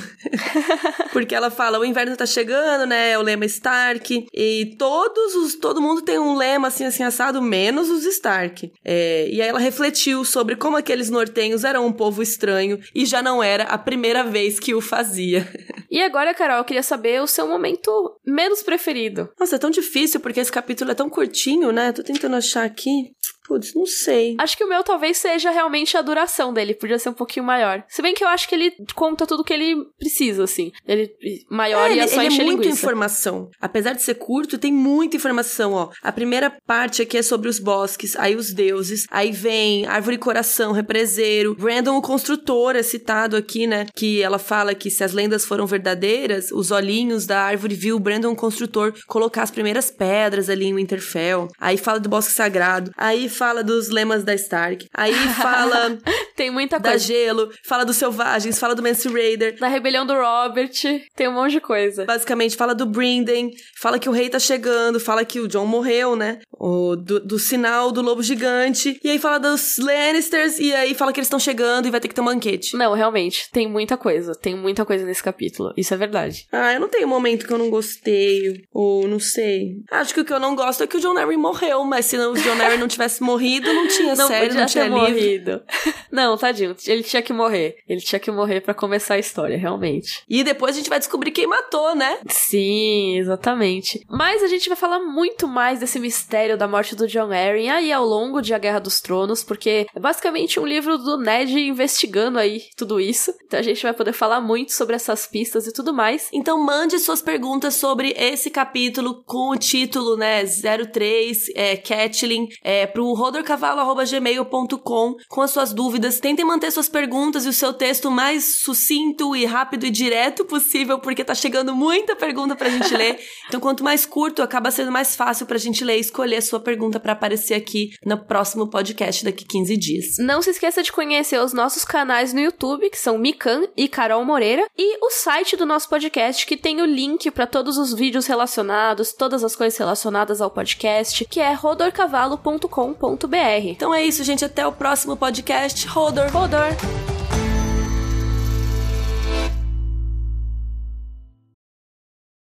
Porque 1.12 1.32
ela 1.32 1.48
fala, 1.48 1.78
o 1.78 1.84
inverno 1.84 2.16
tá 2.16 2.26
chegando, 2.26 2.86
né? 2.86 3.10
É 3.12 3.18
o 3.18 3.22
lema 3.22 3.44
Stark. 3.44 4.26
E 4.34 4.74
todos 4.76 5.36
os. 5.36 5.54
Todo 5.54 5.80
mundo 5.80 6.02
tem 6.02 6.18
um 6.18 6.34
lema 6.36 6.66
assim, 6.68 6.84
assim, 6.84 7.04
assado, 7.04 7.40
menos 7.40 7.88
os 7.88 8.04
Stark. 8.04 8.72
É, 8.84 9.28
e 9.30 9.40
aí 9.40 9.48
ela 9.48 9.60
refletiu 9.60 10.24
sobre 10.24 10.56
como 10.56 10.76
aqueles 10.76 11.08
nortenhos 11.08 11.62
eram 11.62 11.86
um 11.86 11.92
povo 11.92 12.20
estranho 12.20 12.80
e 12.92 13.06
já 13.06 13.22
não 13.22 13.40
era 13.40 13.62
a 13.62 13.78
primeira 13.78 14.24
vez 14.24 14.58
que 14.58 14.74
o 14.74 14.80
fazia. 14.80 15.48
E 15.88 16.02
agora, 16.02 16.34
Carol, 16.34 16.58
eu 16.58 16.64
queria 16.64 16.82
saber 16.82 17.22
o 17.22 17.26
seu 17.26 17.46
momento 17.46 17.90
menos 18.26 18.62
preferido. 18.62 19.30
Nossa, 19.38 19.54
é 19.54 19.58
tão 19.58 19.70
difícil 19.70 20.18
porque 20.18 20.40
esse 20.40 20.50
capítulo 20.50 20.90
é 20.90 20.94
tão 20.94 21.08
curtinho, 21.08 21.70
né? 21.70 21.92
Tô 21.92 22.02
tentando 22.02 22.36
achar 22.36 22.64
aqui. 22.64 23.12
Putz, 23.46 23.74
não 23.74 23.86
sei. 23.86 24.36
Acho 24.38 24.56
que 24.56 24.64
o 24.64 24.68
meu 24.68 24.82
talvez 24.82 25.18
seja 25.18 25.50
realmente 25.50 25.96
a 25.96 26.02
duração 26.02 26.52
dele, 26.52 26.74
podia 26.74 26.98
ser 26.98 27.10
um 27.10 27.14
pouquinho 27.14 27.46
maior. 27.46 27.84
Se 27.88 28.02
bem 28.02 28.14
que 28.14 28.24
eu 28.24 28.28
acho 28.28 28.48
que 28.48 28.54
ele 28.54 28.72
conta 28.94 29.26
tudo 29.26 29.44
que 29.44 29.52
ele 29.52 29.76
precisa, 29.98 30.44
assim. 30.44 30.72
Ele 30.86 31.10
maior 31.50 31.90
é, 31.90 31.94
e 31.94 31.98
é 32.00 32.06
só 32.06 32.20
ele 32.20 32.28
encher 32.28 32.42
é 32.42 32.44
muita 32.44 32.62
linguiça. 32.62 32.80
informação. 32.80 33.48
Apesar 33.60 33.92
de 33.92 34.02
ser 34.02 34.14
curto, 34.14 34.58
tem 34.58 34.72
muita 34.72 35.16
informação, 35.16 35.72
ó. 35.72 35.90
A 36.02 36.12
primeira 36.12 36.50
parte 36.66 37.02
aqui 37.02 37.18
é 37.18 37.22
sobre 37.22 37.48
os 37.48 37.58
bosques, 37.58 38.16
aí 38.16 38.34
os 38.34 38.52
deuses, 38.52 39.06
aí 39.10 39.30
vem 39.32 39.86
árvore 39.86 40.18
coração, 40.18 40.72
represeiro. 40.72 41.54
Brandon 41.54 41.96
o 41.96 42.02
construtor 42.02 42.76
é 42.76 42.82
citado 42.82 43.36
aqui, 43.36 43.66
né? 43.66 43.86
Que 43.94 44.22
ela 44.22 44.38
fala 44.38 44.74
que 44.74 44.90
se 44.90 45.04
as 45.04 45.12
lendas 45.12 45.44
foram 45.44 45.66
verdadeiras, 45.66 46.50
os 46.50 46.70
olhinhos 46.70 47.26
da 47.26 47.42
árvore 47.42 47.74
viu 47.74 47.98
Brandon 47.98 48.32
o 48.32 48.36
construtor 48.36 48.92
colocar 49.06 49.42
as 49.42 49.50
primeiras 49.50 49.90
pedras 49.90 50.48
ali 50.48 50.66
em 50.66 50.74
Winterfell. 50.74 51.48
Aí 51.60 51.76
fala 51.76 52.00
do 52.00 52.08
bosque 52.08 52.32
sagrado. 52.32 52.90
Aí 52.96 53.28
fala 53.36 53.62
dos 53.62 53.88
lemas 53.88 54.24
da 54.24 54.34
Stark. 54.34 54.86
Aí 54.92 55.12
fala. 55.12 55.98
tem 56.36 56.50
muita 56.50 56.78
da 56.78 56.90
coisa. 56.90 57.04
Gelo, 57.04 57.50
fala 57.64 57.84
dos 57.84 57.96
Selvagens, 57.96 58.58
fala 58.58 58.74
do 58.74 58.82
Mance 58.82 59.08
Raider. 59.08 59.58
Da 59.58 59.68
rebelião 59.68 60.06
do 60.06 60.14
Robert, 60.14 60.70
tem 61.14 61.28
um 61.28 61.32
monte 61.32 61.52
de 61.52 61.60
coisa. 61.60 62.04
Basicamente, 62.04 62.56
fala 62.56 62.74
do 62.74 62.86
Brinden, 62.86 63.50
fala 63.80 63.98
que 63.98 64.08
o 64.08 64.12
rei 64.12 64.28
tá 64.28 64.38
chegando, 64.38 65.00
fala 65.00 65.24
que 65.24 65.40
o 65.40 65.48
John 65.48 65.66
morreu, 65.66 66.14
né? 66.14 66.38
O, 66.52 66.94
do, 66.96 67.20
do 67.20 67.38
sinal 67.38 67.90
do 67.90 68.02
lobo 68.02 68.22
gigante. 68.22 68.98
E 69.02 69.10
aí 69.10 69.18
fala 69.18 69.38
dos 69.38 69.78
Lannisters, 69.78 70.58
e 70.58 70.74
aí 70.74 70.94
fala 70.94 71.12
que 71.12 71.20
eles 71.20 71.26
estão 71.26 71.38
chegando 71.38 71.86
e 71.86 71.90
vai 71.90 72.00
ter 72.00 72.08
que 72.08 72.14
ter 72.14 72.20
um 72.20 72.26
banquete. 72.26 72.76
Não, 72.76 72.92
realmente, 72.92 73.48
tem 73.52 73.68
muita 73.68 73.96
coisa. 73.96 74.32
Tem 74.32 74.54
muita 74.54 74.84
coisa 74.84 75.04
nesse 75.04 75.22
capítulo. 75.22 75.72
Isso 75.76 75.94
é 75.94 75.96
verdade. 75.96 76.46
Ah, 76.52 76.74
eu 76.74 76.80
não 76.80 76.88
tenho 76.88 77.06
um 77.06 77.10
momento 77.10 77.46
que 77.46 77.52
eu 77.52 77.58
não 77.58 77.70
gostei. 77.70 78.64
Ou 78.72 79.08
não 79.08 79.18
sei. 79.18 79.76
Acho 79.90 80.12
que 80.12 80.20
o 80.20 80.24
que 80.24 80.32
eu 80.32 80.40
não 80.40 80.54
gosto 80.54 80.82
é 80.82 80.86
que 80.86 80.96
o 80.96 81.00
John 81.00 81.16
Arryn 81.16 81.38
morreu, 81.38 81.84
mas 81.84 82.06
se 82.06 82.16
o 82.16 82.34
John 82.34 82.60
Arryn 82.62 82.78
não 82.78 82.88
tivesse 82.88 83.22
morrido, 83.26 83.72
não 83.72 83.88
tinha 83.88 84.14
Não 84.14 84.28
série, 84.28 84.46
podia 84.46 84.60
não 84.60 84.66
tinha 84.66 84.84
ter 84.84 84.90
livro. 84.90 85.02
morrido. 85.10 85.62
Não, 86.10 86.36
tadinho. 86.38 86.74
Ele 86.86 87.02
tinha 87.02 87.20
que 87.20 87.32
morrer. 87.32 87.76
Ele 87.88 88.00
tinha 88.00 88.18
que 88.18 88.30
morrer 88.30 88.60
pra 88.60 88.72
começar 88.72 89.14
a 89.14 89.18
história, 89.18 89.58
realmente. 89.58 90.22
E 90.28 90.42
depois 90.44 90.74
a 90.74 90.78
gente 90.78 90.88
vai 90.88 90.98
descobrir 90.98 91.30
quem 91.32 91.46
matou, 91.46 91.94
né? 91.94 92.18
Sim, 92.28 93.18
exatamente. 93.18 94.00
Mas 94.08 94.42
a 94.42 94.46
gente 94.46 94.68
vai 94.68 94.76
falar 94.76 95.00
muito 95.00 95.46
mais 95.48 95.80
desse 95.80 95.98
mistério 95.98 96.56
da 96.56 96.68
morte 96.68 96.94
do 96.94 97.06
John 97.06 97.30
Arryn 97.32 97.68
aí 97.68 97.92
ao 97.92 98.04
longo 98.06 98.40
de 98.40 98.54
A 98.54 98.58
Guerra 98.58 98.78
dos 98.78 99.00
Tronos, 99.00 99.42
porque 99.44 99.86
é 99.94 100.00
basicamente 100.00 100.58
um 100.60 100.64
livro 100.66 100.96
do 100.96 101.18
Ned 101.18 101.58
investigando 101.58 102.38
aí 102.38 102.62
tudo 102.76 103.00
isso. 103.00 103.34
Então 103.44 103.58
a 103.58 103.62
gente 103.62 103.82
vai 103.82 103.92
poder 103.92 104.12
falar 104.12 104.40
muito 104.40 104.72
sobre 104.72 104.94
essas 104.96 105.26
pistas 105.26 105.66
e 105.66 105.72
tudo 105.72 105.92
mais. 105.92 106.28
Então 106.32 106.64
mande 106.64 106.98
suas 106.98 107.20
perguntas 107.20 107.74
sobre 107.74 108.14
esse 108.16 108.48
capítulo 108.50 109.22
com 109.24 109.50
o 109.50 109.56
título, 109.56 110.16
né, 110.16 110.44
03, 110.44 111.48
é, 111.54 111.76
Catlin, 111.76 112.48
é, 112.62 112.86
pro 112.86 113.12
rodorcavalo.gmail.com 113.16 115.16
com 115.28 115.42
as 115.42 115.50
suas 115.50 115.72
dúvidas. 115.72 116.20
Tentem 116.20 116.44
manter 116.44 116.70
suas 116.70 116.88
perguntas 116.88 117.44
e 117.44 117.48
o 117.48 117.52
seu 117.52 117.72
texto 117.72 118.10
mais 118.10 118.60
sucinto 118.60 119.34
e 119.34 119.44
rápido 119.44 119.86
e 119.86 119.90
direto 119.90 120.44
possível, 120.44 120.98
porque 120.98 121.24
tá 121.24 121.34
chegando 121.34 121.74
muita 121.74 122.14
pergunta 122.14 122.54
pra 122.54 122.68
gente 122.68 122.94
ler. 122.94 123.18
Então, 123.48 123.60
quanto 123.60 123.84
mais 123.84 124.04
curto, 124.04 124.42
acaba 124.42 124.72
sendo 124.72 124.90
mais 124.90 125.14
fácil 125.14 125.46
pra 125.46 125.56
gente 125.56 125.84
ler 125.84 125.98
e 125.98 126.00
escolher 126.00 126.36
a 126.36 126.42
sua 126.42 126.58
pergunta 126.58 126.98
para 126.98 127.12
aparecer 127.12 127.54
aqui 127.54 127.90
no 128.04 128.18
próximo 128.18 128.68
podcast 128.68 129.24
daqui 129.24 129.44
15 129.44 129.76
dias. 129.76 130.06
Não 130.18 130.42
se 130.42 130.50
esqueça 130.50 130.82
de 130.82 130.90
conhecer 130.90 131.40
os 131.40 131.52
nossos 131.52 131.84
canais 131.84 132.32
no 132.32 132.40
YouTube, 132.40 132.90
que 132.90 132.98
são 132.98 133.18
Mikan 133.18 133.68
e 133.76 133.88
Carol 133.88 134.24
Moreira, 134.24 134.66
e 134.76 134.98
o 135.00 135.10
site 135.10 135.56
do 135.56 135.64
nosso 135.64 135.88
podcast, 135.88 136.44
que 136.44 136.56
tem 136.56 136.82
o 136.82 136.84
link 136.84 137.30
para 137.30 137.46
todos 137.46 137.78
os 137.78 137.94
vídeos 137.94 138.26
relacionados, 138.26 139.12
todas 139.12 139.44
as 139.44 139.54
coisas 139.54 139.78
relacionadas 139.78 140.40
ao 140.40 140.50
podcast, 140.50 141.24
que 141.24 141.38
é 141.38 141.52
rodorcavalo.com.br. 141.52 143.05
Então 143.70 143.94
é 143.94 144.02
isso, 144.02 144.24
gente. 144.24 144.44
Até 144.44 144.66
o 144.66 144.72
próximo 144.72 145.16
podcast. 145.16 145.86
Rodor! 145.86 146.30
Rodor! 146.30 147.15